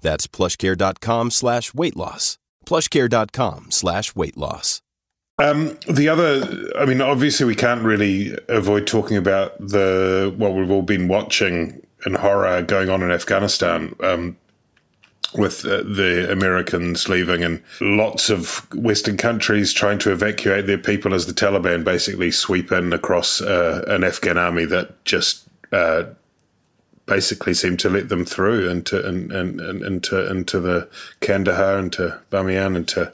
That's 0.00 0.26
plushcare.com 0.26 1.30
slash 1.30 1.74
weight 1.74 1.96
loss. 1.96 2.38
Plushcare.com 2.66 3.70
slash 3.70 4.14
weight 4.14 4.36
loss. 4.36 4.82
Um, 5.40 5.78
the 5.88 6.08
other, 6.08 6.72
I 6.78 6.84
mean, 6.84 7.00
obviously, 7.00 7.46
we 7.46 7.54
can't 7.54 7.82
really 7.82 8.36
avoid 8.48 8.86
talking 8.86 9.16
about 9.16 9.56
the 9.58 10.34
what 10.36 10.54
we've 10.54 10.70
all 10.70 10.82
been 10.82 11.06
watching 11.06 11.80
in 12.04 12.14
horror 12.14 12.62
going 12.62 12.90
on 12.90 13.02
in 13.02 13.10
Afghanistan. 13.10 13.94
Um, 14.00 14.36
with 15.34 15.64
uh, 15.66 15.82
the 15.82 16.30
Americans 16.30 17.08
leaving 17.08 17.44
and 17.44 17.62
lots 17.80 18.30
of 18.30 18.66
Western 18.74 19.16
countries 19.16 19.72
trying 19.72 19.98
to 19.98 20.10
evacuate 20.10 20.66
their 20.66 20.78
people 20.78 21.12
as 21.12 21.26
the 21.26 21.34
Taliban 21.34 21.84
basically 21.84 22.30
sweep 22.30 22.72
in 22.72 22.92
across 22.92 23.40
uh, 23.40 23.84
an 23.88 24.04
Afghan 24.04 24.38
army 24.38 24.64
that 24.64 25.04
just 25.04 25.46
uh, 25.72 26.04
basically 27.08 27.54
seemed 27.54 27.80
to 27.80 27.88
let 27.88 28.08
them 28.08 28.24
through 28.24 28.68
into 28.68 29.04
and, 29.06 29.32
and, 29.32 29.60
and 29.60 29.82
into 29.82 30.30
into 30.30 30.60
the 30.60 30.88
Kandahar, 31.20 31.78
into 31.78 32.20
Bamiyan, 32.30 32.76
into 32.76 33.12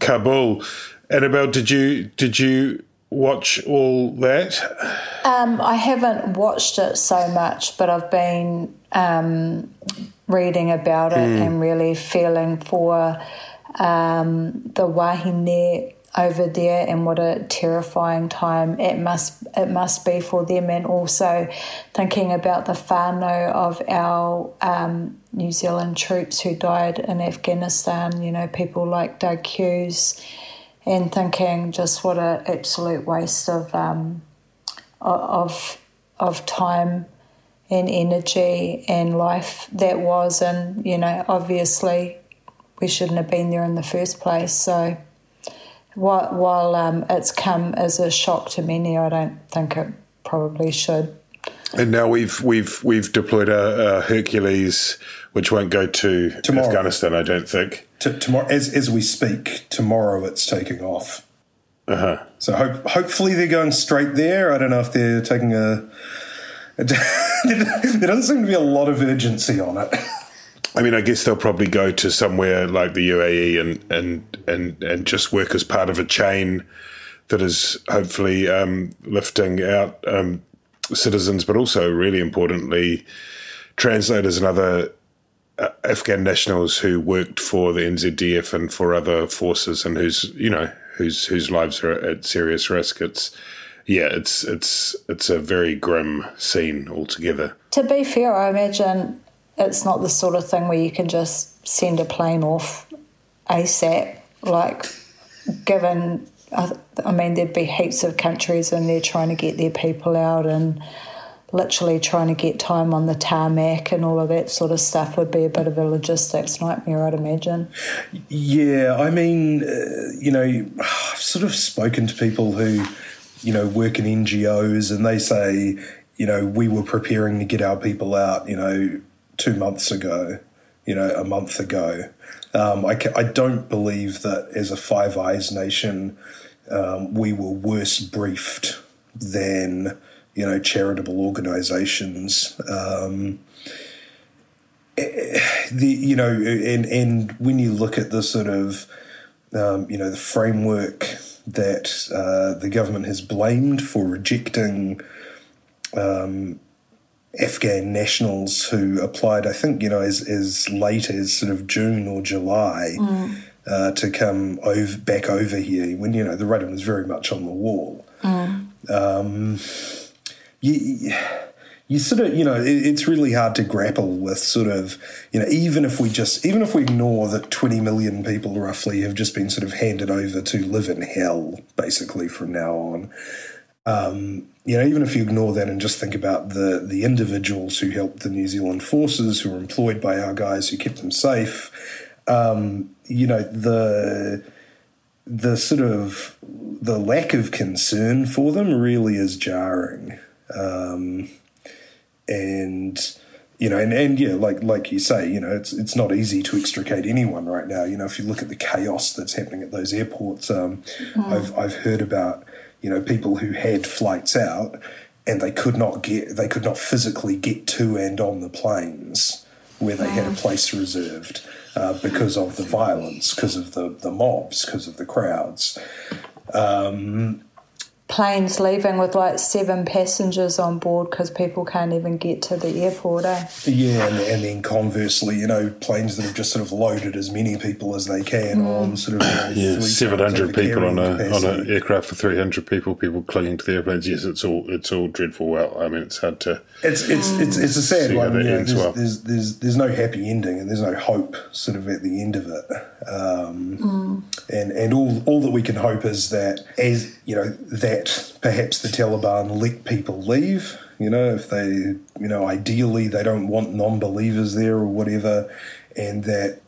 Kabul. 0.00 0.64
Annabelle, 1.10 1.50
did 1.50 1.70
you 1.70 2.04
did 2.16 2.38
you 2.38 2.82
watch 3.10 3.64
all 3.66 4.12
that? 4.16 4.60
Um, 5.24 5.60
I 5.60 5.74
haven't 5.74 6.36
watched 6.36 6.78
it 6.78 6.96
so 6.96 7.28
much, 7.28 7.78
but 7.78 7.88
I've 7.88 8.10
been 8.10 8.74
um, 8.92 9.72
reading 10.26 10.70
about 10.70 11.12
it 11.12 11.16
mm. 11.16 11.46
and 11.46 11.60
really 11.60 11.94
feeling 11.94 12.58
for 12.58 13.20
um, 13.78 14.62
the 14.74 14.86
Wahine 14.86 15.94
over 16.16 16.46
there 16.46 16.86
and 16.88 17.04
what 17.04 17.18
a 17.18 17.44
terrifying 17.48 18.28
time 18.28 18.78
it 18.78 18.98
must 18.98 19.42
it 19.56 19.68
must 19.68 20.04
be 20.04 20.20
for 20.20 20.44
them. 20.44 20.70
And 20.70 20.86
also 20.86 21.48
thinking 21.92 22.32
about 22.32 22.66
the 22.66 22.72
whānau 22.72 23.52
of 23.52 23.82
our 23.88 24.52
um, 24.60 25.20
New 25.32 25.50
Zealand 25.50 25.96
troops 25.96 26.40
who 26.40 26.54
died 26.54 27.00
in 27.00 27.20
Afghanistan 27.20 28.22
you 28.22 28.30
know 28.30 28.46
people 28.46 28.86
like 28.86 29.18
Doug 29.18 29.44
Hughes 29.46 30.24
and 30.86 31.10
thinking 31.10 31.72
just 31.72 32.04
what 32.04 32.18
an 32.18 32.44
absolute 32.46 33.04
waste 33.06 33.48
of 33.48 33.74
um, 33.74 34.22
of 35.00 35.80
of 36.20 36.46
time 36.46 37.06
and 37.70 37.88
energy 37.88 38.84
and 38.86 39.18
life 39.18 39.68
that 39.72 39.98
was. 39.98 40.42
And 40.42 40.86
you 40.86 40.98
know 40.98 41.24
obviously 41.26 42.18
we 42.80 42.88
shouldn't 42.88 43.16
have 43.16 43.30
been 43.30 43.50
there 43.50 43.64
in 43.64 43.74
the 43.74 43.82
first 43.82 44.20
place. 44.20 44.52
So 44.52 44.96
while, 45.94 46.34
while 46.34 46.74
um, 46.74 47.04
it's 47.08 47.30
come 47.30 47.74
as 47.74 47.98
a 47.98 48.10
shock 48.10 48.50
to 48.50 48.62
many, 48.62 48.96
I 48.96 49.08
don't 49.08 49.38
think 49.50 49.76
it 49.76 49.92
probably 50.24 50.70
should. 50.70 51.16
And 51.76 51.90
now 51.90 52.08
we've 52.08 52.40
we've 52.40 52.82
we've 52.84 53.12
deployed 53.12 53.48
a, 53.48 53.98
a 53.98 54.00
Hercules, 54.02 54.98
which 55.32 55.50
won't 55.50 55.70
go 55.70 55.86
to 55.86 56.40
tomorrow. 56.42 56.68
Afghanistan. 56.68 57.14
I 57.14 57.22
don't 57.22 57.48
think. 57.48 57.88
tomorrow, 57.98 58.46
as 58.46 58.72
as 58.72 58.90
we 58.90 59.02
speak, 59.02 59.66
tomorrow 59.70 60.24
it's 60.24 60.46
taking 60.46 60.80
off. 60.82 61.26
Uh 61.86 61.96
huh. 61.96 62.22
So 62.38 62.54
hope, 62.54 62.86
hopefully 62.86 63.34
they're 63.34 63.46
going 63.46 63.72
straight 63.72 64.14
there. 64.14 64.52
I 64.52 64.58
don't 64.58 64.70
know 64.70 64.80
if 64.80 64.92
they're 64.92 65.20
taking 65.20 65.52
a. 65.52 65.88
a 66.78 66.84
there 67.44 68.08
doesn't 68.08 68.22
seem 68.22 68.42
to 68.42 68.46
be 68.46 68.54
a 68.54 68.60
lot 68.60 68.88
of 68.88 69.02
urgency 69.02 69.60
on 69.60 69.76
it. 69.76 69.94
I 70.76 70.82
mean, 70.82 70.94
I 70.94 71.00
guess 71.00 71.24
they'll 71.24 71.36
probably 71.36 71.68
go 71.68 71.92
to 71.92 72.10
somewhere 72.10 72.66
like 72.66 72.94
the 72.94 73.08
UAE 73.10 73.60
and 73.60 73.92
and 73.92 74.38
and 74.48 74.82
and 74.82 75.06
just 75.06 75.32
work 75.32 75.54
as 75.54 75.62
part 75.62 75.88
of 75.88 75.98
a 75.98 76.04
chain 76.04 76.64
that 77.28 77.40
is 77.40 77.78
hopefully 77.88 78.48
um, 78.48 78.90
lifting 79.04 79.62
out 79.62 80.02
um, 80.06 80.42
citizens, 80.92 81.44
but 81.44 81.56
also 81.56 81.90
really 81.90 82.20
importantly, 82.20 83.04
translators 83.76 84.36
and 84.36 84.46
other 84.46 84.92
uh, 85.58 85.68
Afghan 85.84 86.24
nationals 86.24 86.78
who 86.78 87.00
worked 87.00 87.40
for 87.40 87.72
the 87.72 87.82
NZDF 87.82 88.52
and 88.52 88.72
for 88.72 88.94
other 88.94 89.26
forces, 89.26 89.84
and 89.84 89.96
whose 89.96 90.24
you 90.34 90.50
know 90.50 90.72
whose 90.96 91.26
whose 91.26 91.50
lives 91.50 91.82
are 91.84 91.92
at 91.92 92.24
serious 92.24 92.68
risk. 92.68 93.00
It's 93.00 93.36
yeah, 93.86 94.08
it's 94.10 94.42
it's 94.44 94.96
it's 95.08 95.30
a 95.30 95.38
very 95.38 95.74
grim 95.76 96.24
scene 96.36 96.88
altogether. 96.88 97.56
To 97.72 97.84
be 97.84 98.02
fair, 98.02 98.34
I 98.34 98.50
imagine 98.50 99.20
it's 99.56 99.84
not 99.84 100.02
the 100.02 100.08
sort 100.08 100.34
of 100.34 100.48
thing 100.48 100.68
where 100.68 100.78
you 100.78 100.90
can 100.90 101.08
just 101.08 101.66
send 101.66 102.00
a 102.00 102.04
plane 102.04 102.42
off 102.42 102.86
ASAP. 103.48 104.18
Like, 104.42 104.86
given, 105.64 106.26
I 106.52 107.12
mean, 107.12 107.34
there'd 107.34 107.52
be 107.52 107.64
heaps 107.64 108.04
of 108.04 108.16
countries 108.16 108.72
and 108.72 108.88
they're 108.88 109.00
trying 109.00 109.28
to 109.28 109.34
get 109.34 109.56
their 109.56 109.70
people 109.70 110.16
out 110.16 110.46
and 110.46 110.82
literally 111.52 112.00
trying 112.00 112.26
to 112.26 112.34
get 112.34 112.58
time 112.58 112.92
on 112.92 113.06
the 113.06 113.14
tarmac 113.14 113.92
and 113.92 114.04
all 114.04 114.18
of 114.18 114.28
that 114.28 114.50
sort 114.50 114.72
of 114.72 114.80
stuff 114.80 115.16
would 115.16 115.30
be 115.30 115.44
a 115.44 115.48
bit 115.48 115.68
of 115.68 115.78
a 115.78 115.84
logistics 115.84 116.60
nightmare, 116.60 117.06
I'd 117.06 117.14
imagine. 117.14 117.68
Yeah, 118.28 118.96
I 118.98 119.10
mean, 119.10 119.62
uh, 119.62 120.10
you 120.18 120.32
know, 120.32 120.42
I've 120.80 121.20
sort 121.20 121.44
of 121.44 121.54
spoken 121.54 122.08
to 122.08 122.14
people 122.14 122.52
who, 122.52 122.84
you 123.42 123.52
know, 123.52 123.68
work 123.68 124.00
in 124.00 124.04
NGOs 124.04 124.94
and 124.94 125.06
they 125.06 125.20
say, 125.20 125.78
you 126.16 126.26
know, 126.26 126.44
we 126.44 126.66
were 126.66 126.82
preparing 126.82 127.38
to 127.38 127.44
get 127.44 127.62
our 127.62 127.76
people 127.76 128.16
out, 128.16 128.48
you 128.48 128.56
know, 128.56 129.00
two 129.36 129.54
months 129.54 129.90
ago, 129.90 130.38
you 130.86 130.94
know, 130.94 131.10
a 131.10 131.24
month 131.24 131.58
ago. 131.58 132.10
Um, 132.54 132.86
I, 132.86 132.98
I, 133.16 133.24
don't 133.24 133.68
believe 133.68 134.22
that 134.22 134.48
as 134.54 134.70
a 134.70 134.76
Five 134.76 135.18
Eyes 135.18 135.50
nation, 135.50 136.16
um, 136.70 137.14
we 137.14 137.32
were 137.32 137.50
worse 137.50 137.98
briefed 137.98 138.80
than 139.14 139.98
you 140.34 140.46
know 140.46 140.58
charitable 140.58 141.20
organisations. 141.20 142.60
Um, 142.68 143.40
eh, 144.96 145.40
the 145.72 145.86
you 145.86 146.16
know, 146.16 146.30
and 146.30 146.86
and 146.86 147.32
when 147.32 147.58
you 147.58 147.72
look 147.72 147.98
at 147.98 148.10
the 148.10 148.22
sort 148.22 148.46
of 148.46 148.86
um, 149.52 149.90
you 149.90 149.98
know 149.98 150.10
the 150.10 150.16
framework 150.16 151.16
that 151.46 152.08
uh, 152.14 152.58
the 152.58 152.70
government 152.70 153.06
has 153.06 153.20
blamed 153.20 153.82
for 153.82 154.06
rejecting 154.06 155.00
um, 155.96 156.60
Afghan 157.40 157.92
nationals 157.92 158.64
who 158.64 159.00
applied, 159.00 159.46
I 159.46 159.52
think, 159.52 159.82
you 159.82 159.88
know, 159.88 160.00
as, 160.00 160.26
as 160.28 160.68
late 160.70 161.10
as 161.10 161.32
sort 161.32 161.50
of 161.52 161.66
June 161.66 162.06
or 162.06 162.22
July 162.22 162.96
mm. 162.98 163.42
uh, 163.66 163.92
to 163.92 164.10
come 164.10 164.58
over, 164.62 164.98
back 164.98 165.28
over 165.28 165.56
here 165.56 165.96
when, 165.96 166.14
you 166.14 166.24
know, 166.24 166.36
the 166.36 166.46
writing 166.46 166.70
was 166.70 166.82
very 166.82 167.06
much 167.06 167.32
on 167.32 167.44
the 167.44 167.52
wall. 167.52 168.04
Mm. 168.22 168.90
Um, 168.90 169.58
you, 170.60 171.12
you 171.88 171.98
sort 171.98 172.20
of, 172.20 172.34
you 172.34 172.44
know, 172.44 172.54
it, 172.54 172.66
it's 172.66 173.06
really 173.06 173.32
hard 173.32 173.54
to 173.56 173.62
grapple 173.62 174.16
with 174.16 174.38
sort 174.38 174.68
of, 174.68 174.98
you 175.32 175.40
know, 175.40 175.46
even 175.48 175.84
if 175.84 176.00
we 176.00 176.08
just, 176.08 176.46
even 176.46 176.62
if 176.62 176.74
we 176.74 176.82
ignore 176.82 177.28
that 177.28 177.50
20 177.50 177.80
million 177.80 178.24
people 178.24 178.58
roughly 178.58 179.02
have 179.02 179.14
just 179.14 179.34
been 179.34 179.50
sort 179.50 179.64
of 179.64 179.74
handed 179.74 180.10
over 180.10 180.40
to 180.40 180.64
live 180.64 180.88
in 180.88 181.02
hell, 181.02 181.60
basically, 181.76 182.28
from 182.28 182.52
now 182.52 182.74
on. 182.74 183.10
Um, 183.86 184.48
you 184.64 184.78
know, 184.78 184.86
even 184.86 185.02
if 185.02 185.14
you 185.14 185.22
ignore 185.22 185.52
that 185.52 185.68
and 185.68 185.80
just 185.80 185.98
think 185.98 186.14
about 186.14 186.50
the 186.50 186.82
the 186.82 187.04
individuals 187.04 187.78
who 187.78 187.90
helped 187.90 188.20
the 188.20 188.30
New 188.30 188.48
Zealand 188.48 188.82
forces, 188.82 189.40
who 189.40 189.50
were 189.50 189.58
employed 189.58 190.00
by 190.00 190.18
our 190.18 190.32
guys, 190.32 190.70
who 190.70 190.78
kept 190.78 190.96
them 190.96 191.10
safe, 191.10 191.70
um, 192.26 192.94
you 193.04 193.26
know, 193.26 193.42
the 193.42 194.42
the 195.26 195.56
sort 195.56 195.80
of 195.80 196.36
the 196.42 196.98
lack 196.98 197.34
of 197.34 197.50
concern 197.50 198.26
for 198.26 198.52
them 198.52 198.72
really 198.72 199.16
is 199.16 199.36
jarring, 199.36 200.18
um, 200.54 201.28
and 202.26 203.16
you 203.58 203.68
know, 203.68 203.78
and, 203.78 203.92
and 203.92 204.18
yeah, 204.18 204.34
like 204.34 204.62
like 204.62 204.90
you 204.90 204.98
say, 204.98 205.30
you 205.30 205.40
know, 205.40 205.54
it's 205.54 205.72
it's 205.74 205.94
not 205.94 206.14
easy 206.14 206.42
to 206.42 206.58
extricate 206.58 207.04
anyone 207.04 207.46
right 207.46 207.66
now. 207.66 207.84
You 207.84 207.98
know, 207.98 208.06
if 208.06 208.18
you 208.18 208.24
look 208.24 208.42
at 208.42 208.48
the 208.48 208.56
chaos 208.56 209.12
that's 209.12 209.34
happening 209.34 209.62
at 209.62 209.70
those 209.70 209.92
airports, 209.92 210.50
um, 210.50 210.82
mm. 211.14 211.32
I've 211.32 211.56
I've 211.58 211.74
heard 211.76 212.00
about 212.00 212.44
you 212.84 212.90
know, 212.90 213.00
people 213.00 213.36
who 213.36 213.52
had 213.52 213.86
flights 213.86 214.36
out 214.36 214.78
and 215.26 215.40
they 215.40 215.50
could 215.50 215.74
not 215.74 216.02
get, 216.02 216.36
they 216.36 216.46
could 216.46 216.64
not 216.64 216.76
physically 216.76 217.34
get 217.34 217.66
to 217.66 217.96
and 217.96 218.20
on 218.20 218.40
the 218.40 218.48
planes 218.50 219.46
where 219.78 219.96
they 219.96 220.10
had 220.10 220.30
a 220.30 220.36
place 220.36 220.74
reserved 220.74 221.40
uh, 221.76 221.94
because 222.02 222.36
of 222.36 222.56
the 222.56 222.62
violence, 222.62 223.34
because 223.34 223.56
of 223.56 223.72
the, 223.72 223.88
the 223.88 224.10
mobs, 224.10 224.66
because 224.66 224.86
of 224.86 224.98
the 224.98 225.06
crowds. 225.06 225.78
Um, 226.52 227.42
planes 228.14 228.60
leaving 228.60 228.96
with 228.96 229.16
like 229.16 229.40
seven 229.40 229.84
passengers 229.84 230.60
on 230.60 230.78
board 230.78 231.10
because 231.10 231.32
people 231.32 231.64
can't 231.64 231.92
even 231.92 232.16
get 232.16 232.40
to 232.40 232.56
the 232.56 232.84
airport, 232.84 233.24
eh? 233.24 233.48
Yeah, 233.64 234.06
and, 234.06 234.20
and, 234.20 234.44
then 234.44 234.62
conversely, 234.62 235.40
you 235.40 235.48
know, 235.48 235.70
planes 235.80 236.16
that 236.16 236.22
have 236.22 236.34
just 236.34 236.52
sort 236.52 236.64
of 236.64 236.70
loaded 236.70 237.16
as 237.16 237.32
many 237.32 237.56
people 237.56 237.96
as 237.96 238.06
they 238.06 238.22
can 238.22 238.58
mm. 238.58 238.66
on 238.66 238.96
sort 238.96 239.20
of 239.20 239.56
you 239.56 239.64
know, 239.64 239.74
yeah, 239.74 239.80
seven 239.80 240.20
hundred 240.20 240.54
people 240.54 240.84
on 240.84 240.96
a 240.96 241.16
capacity. 241.16 241.46
on 241.48 241.60
an 241.60 241.70
aircraft 241.72 242.06
for 242.06 242.14
three 242.14 242.36
hundred 242.36 242.68
people, 242.68 242.94
people 242.94 243.20
clinging 243.22 243.56
to 243.56 243.64
the 243.64 243.72
airplanes. 243.72 244.08
Yes, 244.08 244.22
it's 244.22 244.44
all 244.44 244.64
it's 244.68 244.92
all 244.92 245.08
dreadful. 245.08 245.48
Well, 245.48 245.76
I 245.82 245.88
mean, 245.88 246.02
it's 246.02 246.18
hard 246.18 246.38
to. 246.40 246.62
It's 246.84 247.08
it's 247.08 247.32
it's, 247.40 247.56
it's 247.56 247.76
a 247.76 247.82
sad 247.82 248.14
one. 248.14 248.34
You 248.36 248.44
know, 248.44 248.56
there's, 248.58 248.74
well. 248.76 248.92
there's, 248.92 249.22
there's 249.22 249.58
there's 249.58 249.76
no 249.76 249.88
happy 249.88 250.30
ending 250.30 250.60
and 250.60 250.68
there's 250.68 250.82
no 250.82 250.94
hope 250.94 251.34
sort 251.50 251.76
of 251.76 251.88
at 251.88 252.02
the 252.02 252.22
end 252.22 252.36
of 252.36 252.46
it. 252.46 252.64
Um, 253.08 253.78
mm. 253.78 254.22
And 254.50 254.70
and 254.70 254.94
all 254.94 255.20
all 255.26 255.40
that 255.40 255.50
we 255.50 255.62
can 255.62 255.74
hope 255.74 256.04
is 256.04 256.30
that 256.30 256.64
as 256.78 257.18
you 257.24 257.34
know 257.34 257.48
that 257.48 258.03
that 258.04 258.38
perhaps 258.40 258.80
the 258.80 258.88
Taliban 258.88 259.60
let 259.60 259.84
people 259.84 260.20
leave. 260.20 260.78
You 260.98 261.10
know, 261.10 261.34
if 261.34 261.50
they, 261.50 261.66
you 261.66 262.28
know, 262.28 262.46
ideally 262.46 263.08
they 263.08 263.22
don't 263.22 263.48
want 263.48 263.74
non 263.74 263.98
believers 263.98 264.54
there 264.54 264.76
or 264.76 264.86
whatever, 264.86 265.52
and 265.96 266.24
that, 266.24 266.60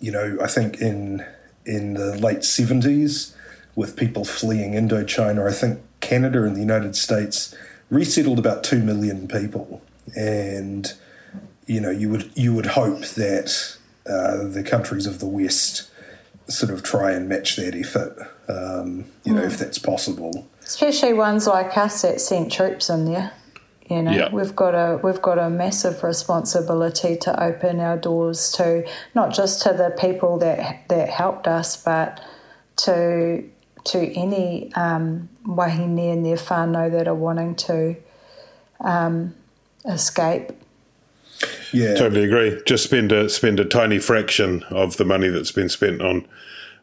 you 0.00 0.10
know, 0.10 0.38
I 0.42 0.48
think 0.48 0.80
in 0.80 1.24
in 1.64 1.94
the 1.94 2.16
late 2.16 2.44
seventies, 2.44 3.34
with 3.76 3.96
people 3.96 4.24
fleeing 4.24 4.72
Indochina, 4.72 5.48
I 5.48 5.52
think 5.52 5.80
Canada 6.00 6.44
and 6.44 6.56
the 6.56 6.60
United 6.60 6.96
States 6.96 7.54
resettled 7.90 8.38
about 8.38 8.64
two 8.64 8.82
million 8.82 9.28
people, 9.28 9.82
and 10.16 10.92
you 11.66 11.80
know, 11.80 11.90
you 11.90 12.10
would 12.10 12.30
you 12.34 12.54
would 12.54 12.66
hope 12.66 13.02
that 13.02 13.76
uh, 14.06 14.48
the 14.48 14.64
countries 14.64 15.06
of 15.06 15.20
the 15.20 15.28
West 15.28 15.88
sort 16.48 16.72
of 16.72 16.82
try 16.82 17.12
and 17.12 17.28
match 17.28 17.54
that 17.54 17.76
effort, 17.76 18.18
um, 18.48 19.04
you 19.22 19.32
know, 19.32 19.42
mm. 19.42 19.46
if 19.46 19.56
that's 19.56 19.78
possible 19.78 20.48
especially 20.70 21.12
ones 21.12 21.48
like 21.48 21.76
us 21.76 22.02
that 22.02 22.20
sent 22.20 22.52
troops 22.52 22.88
in 22.88 23.04
there. 23.04 23.32
You 23.88 24.02
know, 24.02 24.12
yeah. 24.12 24.32
we've 24.32 24.54
got 24.54 24.72
a 24.72 25.00
we've 25.02 25.20
got 25.20 25.36
a 25.36 25.50
massive 25.50 26.04
responsibility 26.04 27.16
to 27.16 27.42
open 27.42 27.80
our 27.80 27.96
doors 27.96 28.52
to 28.52 28.88
not 29.12 29.34
just 29.34 29.62
to 29.62 29.72
the 29.72 29.90
people 29.98 30.38
that 30.38 30.88
that 30.88 31.08
helped 31.08 31.48
us, 31.48 31.76
but 31.76 32.24
to 32.84 33.42
to 33.82 33.98
any 34.14 34.72
um, 34.74 35.28
wahine 35.44 36.12
and 36.12 36.24
their 36.24 36.36
whānau 36.36 36.88
that 36.92 37.08
are 37.08 37.16
wanting 37.16 37.56
to 37.56 37.96
um, 38.78 39.34
escape. 39.84 40.52
Yeah, 41.72 41.94
totally 41.94 42.22
agree. 42.22 42.62
Just 42.64 42.84
spend 42.84 43.10
a 43.10 43.28
spend 43.28 43.58
a 43.58 43.64
tiny 43.64 43.98
fraction 43.98 44.62
of 44.70 44.98
the 44.98 45.04
money 45.04 45.30
that's 45.30 45.50
been 45.50 45.68
spent 45.68 46.00
on 46.00 46.28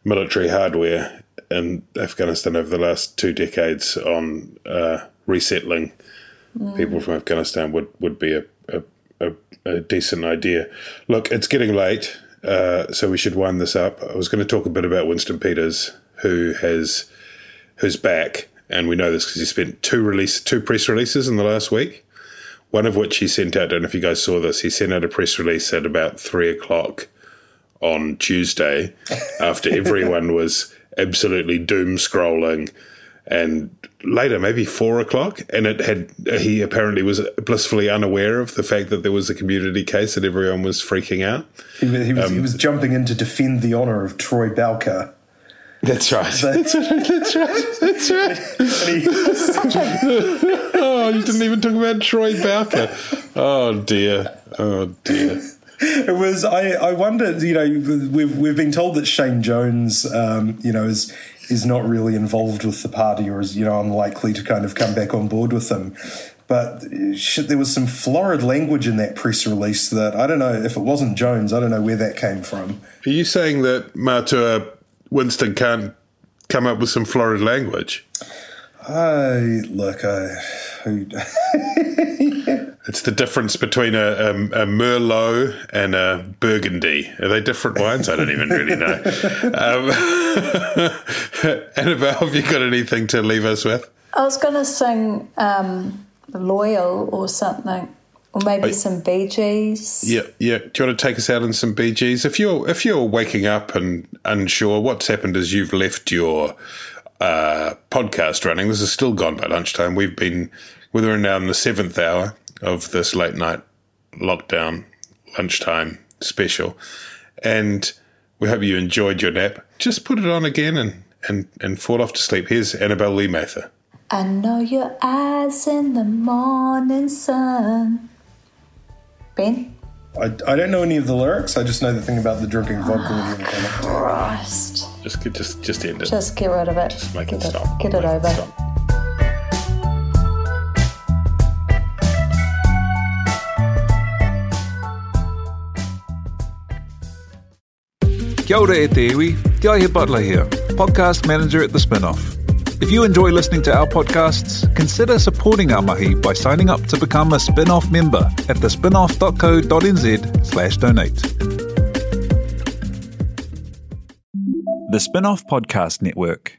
military 0.03 0.49
hardware 0.49 1.23
in 1.49 1.83
Afghanistan 1.97 2.55
over 2.55 2.69
the 2.69 2.77
last 2.77 3.17
two 3.17 3.33
decades 3.33 3.97
on 3.97 4.57
uh, 4.65 5.05
resettling 5.25 5.91
mm. 6.57 6.75
people 6.75 6.99
from 6.99 7.13
Afghanistan 7.15 7.71
would, 7.71 7.87
would 7.99 8.19
be 8.19 8.33
a, 8.33 8.43
a, 8.69 8.83
a, 9.19 9.33
a 9.65 9.79
decent 9.79 10.25
idea. 10.25 10.67
Look, 11.07 11.31
it's 11.31 11.47
getting 11.47 11.73
late, 11.73 12.17
uh, 12.43 12.91
so 12.91 13.09
we 13.09 13.17
should 13.17 13.35
wind 13.35 13.61
this 13.61 13.75
up. 13.75 14.01
I 14.03 14.15
was 14.15 14.27
going 14.27 14.45
to 14.45 14.45
talk 14.45 14.65
a 14.65 14.71
bit 14.71 14.85
about 14.85 15.07
Winston 15.07 15.39
Peters, 15.39 15.91
who 16.21 16.53
has 16.61 17.09
who's 17.77 17.95
back, 17.95 18.49
and 18.69 18.87
we 18.87 18.95
know 18.95 19.11
this 19.11 19.25
because 19.25 19.39
he 19.39 19.45
spent 19.45 19.81
two 19.83 20.01
release 20.01 20.41
two 20.41 20.61
press 20.61 20.89
releases 20.89 21.27
in 21.27 21.37
the 21.37 21.43
last 21.43 21.71
week. 21.71 22.03
One 22.69 22.85
of 22.85 22.97
which 22.97 23.17
he 23.17 23.29
sent 23.29 23.55
out. 23.55 23.63
I 23.63 23.67
don't 23.67 23.83
know 23.83 23.87
if 23.87 23.93
you 23.93 24.01
guys 24.01 24.21
saw 24.21 24.41
this. 24.41 24.61
He 24.61 24.69
sent 24.69 24.91
out 24.91 25.05
a 25.05 25.07
press 25.07 25.39
release 25.39 25.71
at 25.73 25.85
about 25.85 26.19
three 26.19 26.49
o'clock 26.49 27.07
on 27.79 28.17
Tuesday 28.17 28.93
after 29.39 29.73
everyone 29.73 30.33
was 30.33 30.73
absolutely 30.97 31.57
doom 31.57 31.97
scrolling 31.97 32.71
and 33.27 33.75
later 34.03 34.39
maybe 34.39 34.63
four 34.63 34.99
o'clock 34.99 35.41
and 35.51 35.67
it 35.67 35.79
had 35.81 36.09
he 36.39 36.61
apparently 36.61 37.01
was 37.01 37.21
blissfully 37.43 37.89
unaware 37.89 38.39
of 38.39 38.55
the 38.55 38.63
fact 38.63 38.89
that 38.89 39.03
there 39.03 39.11
was 39.11 39.29
a 39.29 39.35
community 39.35 39.83
case 39.83 40.15
and 40.15 40.25
everyone 40.25 40.61
was 40.61 40.81
freaking 40.81 41.25
out 41.25 41.45
he, 41.79 41.87
he 42.05 42.13
was, 42.13 42.25
um, 42.25 42.33
he 42.33 42.39
was 42.39 42.55
jumping 42.55 42.93
in 42.93 43.05
to 43.05 43.13
defend 43.13 43.61
the 43.61 43.73
honor 43.73 44.03
of 44.03 44.17
Troy 44.17 44.49
Bowker 44.49 45.13
that's 45.83 46.11
right. 46.11 46.33
That's 46.33 46.73
right. 46.73 47.07
That's 47.07 47.35
right. 47.35 47.65
That's 47.79 48.09
right. 48.09 48.39
oh, 50.73 51.11
you 51.13 51.23
didn't 51.23 51.43
even 51.43 51.61
talk 51.61 51.73
about 51.73 52.01
Troy 52.01 52.33
Bowker. 52.41 52.97
Oh 53.35 53.81
dear. 53.81 54.39
Oh 54.57 54.87
dear 55.03 55.39
it 55.80 56.15
was 56.15 56.43
I, 56.43 56.71
I 56.71 56.93
wondered 56.93 57.41
you 57.41 57.53
know 57.53 58.09
we've 58.09 58.38
we've 58.38 58.55
been 58.55 58.71
told 58.71 58.95
that 58.95 59.05
Shane 59.05 59.41
Jones 59.43 60.11
um, 60.11 60.57
you 60.61 60.71
know 60.71 60.86
is 60.86 61.13
is 61.49 61.65
not 61.65 61.88
really 61.88 62.15
involved 62.15 62.63
with 62.63 62.84
the 62.84 62.89
party 62.89 63.30
or 63.30 63.39
is, 63.39 63.55
you 63.55 63.65
know, 63.65 63.80
unlikely 63.80 64.34
to 64.34 64.43
kind 64.43 64.65
of 64.65 64.75
come 64.75 64.93
back 64.93 65.13
on 65.13 65.28
board 65.28 65.53
with 65.53 65.69
them. 65.69 65.95
But 66.47 66.84
shit, 67.15 67.47
there 67.47 67.57
was 67.57 67.73
some 67.73 67.88
florid 67.88 68.41
language 68.41 68.88
in 68.88 68.97
that 68.97 69.15
press 69.15 69.45
release 69.45 69.89
that 69.89 70.15
I 70.15 70.28
don't 70.28 70.39
know 70.39 70.53
if 70.53 70.78
it 70.78 70.82
wasn't 70.82 71.17
Jones, 71.17 71.51
I 71.51 71.59
don't 71.59 71.71
know 71.71 71.82
where 71.82 71.97
that 71.97 72.15
came 72.15 72.41
from. 72.41 72.82
Are 73.05 73.09
you 73.09 73.25
saying 73.25 73.63
that 73.63 73.95
Matua 73.95 74.65
Winston 75.09 75.55
can't 75.55 75.93
come 76.47 76.65
up 76.65 76.80
with 76.80 76.89
some 76.89 77.03
florid 77.03 77.41
language? 77.41 78.05
I 78.88 79.61
look, 79.67 80.05
I. 80.05 80.36
It's 82.88 83.01
the 83.01 83.11
difference 83.11 83.57
between 83.57 83.95
a, 83.95 83.99
a, 83.99 84.29
a, 84.31 84.65
Merlot 84.65 85.67
and 85.71 85.93
a 85.93 86.25
Burgundy. 86.39 87.11
Are 87.19 87.27
they 87.27 87.41
different 87.41 87.79
wines? 87.79 88.07
I 88.07 88.15
don't 88.15 88.31
even 88.31 88.49
really 88.49 88.75
know. 88.75 89.03
Um, 89.57 89.91
Annabelle, 91.75 92.19
have 92.19 92.33
you 92.33 92.43
got 92.43 92.61
anything 92.61 93.07
to 93.07 93.21
leave 93.21 93.43
us 93.43 93.65
with? 93.65 93.89
I 94.13 94.23
was 94.23 94.38
going 94.38 94.53
to 94.53 94.65
sing 94.65 95.29
um, 95.38 96.05
Loyal 96.33 97.09
or 97.11 97.27
something. 97.27 97.93
Or 98.33 98.41
maybe 98.45 98.71
some 98.71 99.01
Bee 99.01 99.27
Gees. 99.27 100.03
Yeah, 100.05 100.21
yeah. 100.38 100.59
Do 100.59 100.71
you 100.77 100.85
want 100.85 100.99
to 100.99 101.07
take 101.07 101.17
us 101.17 101.29
out 101.29 101.41
in 101.43 101.53
some 101.53 101.73
Bee 101.73 101.91
Gees? 101.91 102.23
If 102.23 102.39
you're 102.39 102.69
if 102.69 102.85
you're 102.85 103.03
waking 103.03 103.47
up 103.47 103.73
and 103.73 104.07
unsure, 104.25 104.79
what's 104.79 105.07
happened 105.07 105.35
is 105.35 105.53
you've 105.53 105.73
left 105.73 106.11
your 106.11 106.55
uh, 107.19 107.73
podcast 107.89 108.45
running. 108.45 108.67
This 108.67 108.81
is 108.81 108.91
still 108.91 109.13
gone 109.13 109.38
by 109.38 109.47
lunchtime. 109.47 109.95
We've 109.95 110.15
been 110.15 110.51
we're 110.93 111.17
now 111.17 111.38
in 111.38 111.47
the 111.47 111.55
seventh 111.55 111.97
hour 111.97 112.35
of 112.61 112.91
this 112.91 113.15
late 113.15 113.35
night 113.35 113.61
lockdown 114.13 114.85
lunchtime 115.37 115.99
special. 116.21 116.77
And 117.43 117.91
we 118.39 118.49
hope 118.49 118.63
you 118.63 118.77
enjoyed 118.77 119.21
your 119.21 119.31
nap. 119.31 119.65
Just 119.77 120.05
put 120.05 120.19
it 120.19 120.27
on 120.27 120.45
again 120.45 120.77
and, 120.77 121.03
and, 121.27 121.47
and 121.61 121.79
fall 121.79 122.01
off 122.01 122.13
to 122.13 122.21
sleep. 122.21 122.47
Here's 122.47 122.73
Annabelle 122.75 123.13
Lee 123.13 123.27
Mather. 123.27 123.71
I 124.09 124.23
know 124.23 124.59
your 124.59 124.97
eyes 125.01 125.67
in 125.67 125.93
the 125.93 126.03
morning 126.03 127.09
sun. 127.09 128.09
Ben? 129.35 129.75
I, 130.19 130.25
I 130.25 130.55
don't 130.55 130.71
know 130.71 130.81
any 130.81 130.97
of 130.97 131.05
the 131.05 131.15
lyrics. 131.15 131.57
I 131.57 131.63
just 131.63 131.81
know 131.81 131.93
the 131.93 132.01
thing 132.01 132.17
about 132.17 132.41
the 132.41 132.47
drinking 132.47 132.81
vodka 132.83 133.37
with 133.37 133.39
you 133.39 133.45
ah, 133.47 134.37
Christ. 134.37 134.87
Just, 135.03 135.21
just, 135.33 135.61
just 135.61 135.85
end 135.85 136.01
it. 136.01 136.05
Just 136.05 136.35
get 136.35 136.49
rid 136.49 136.69
of 136.69 136.77
it. 136.77 136.91
Just 136.91 137.13
make 137.13 137.27
get 137.27 137.43
it 137.43 137.49
stop. 137.49 137.79
Get 137.79 137.93
it 137.93 137.97
make 137.97 138.05
over. 138.05 138.27
It 138.27 138.66
Kia 148.47 148.59
ora 148.59 148.75
e 148.79 148.87
te 148.87 149.09
iwi, 149.11 149.35
Te 149.59 149.87
Butler 149.87 150.21
here, 150.21 150.45
podcast 150.77 151.27
manager 151.27 151.61
at 151.61 151.73
The 151.73 151.79
Spinoff. 151.79 152.37
If 152.81 152.89
you 152.89 153.03
enjoy 153.03 153.31
listening 153.31 153.61
to 153.63 153.75
our 153.75 153.85
podcasts, 153.85 154.73
consider 154.73 155.19
supporting 155.19 155.73
our 155.73 155.81
mahi 155.81 156.15
by 156.15 156.31
signing 156.31 156.69
up 156.69 156.81
to 156.83 156.97
become 156.97 157.33
a 157.33 157.39
Spinoff 157.39 157.91
member 157.91 158.23
at 158.47 158.55
thespinoff.co.nz 158.55 160.45
slash 160.45 160.77
donate. 160.77 161.15
The 164.91 164.99
Spinoff 164.99 165.43
Podcast 165.51 166.01
Network. 166.01 166.57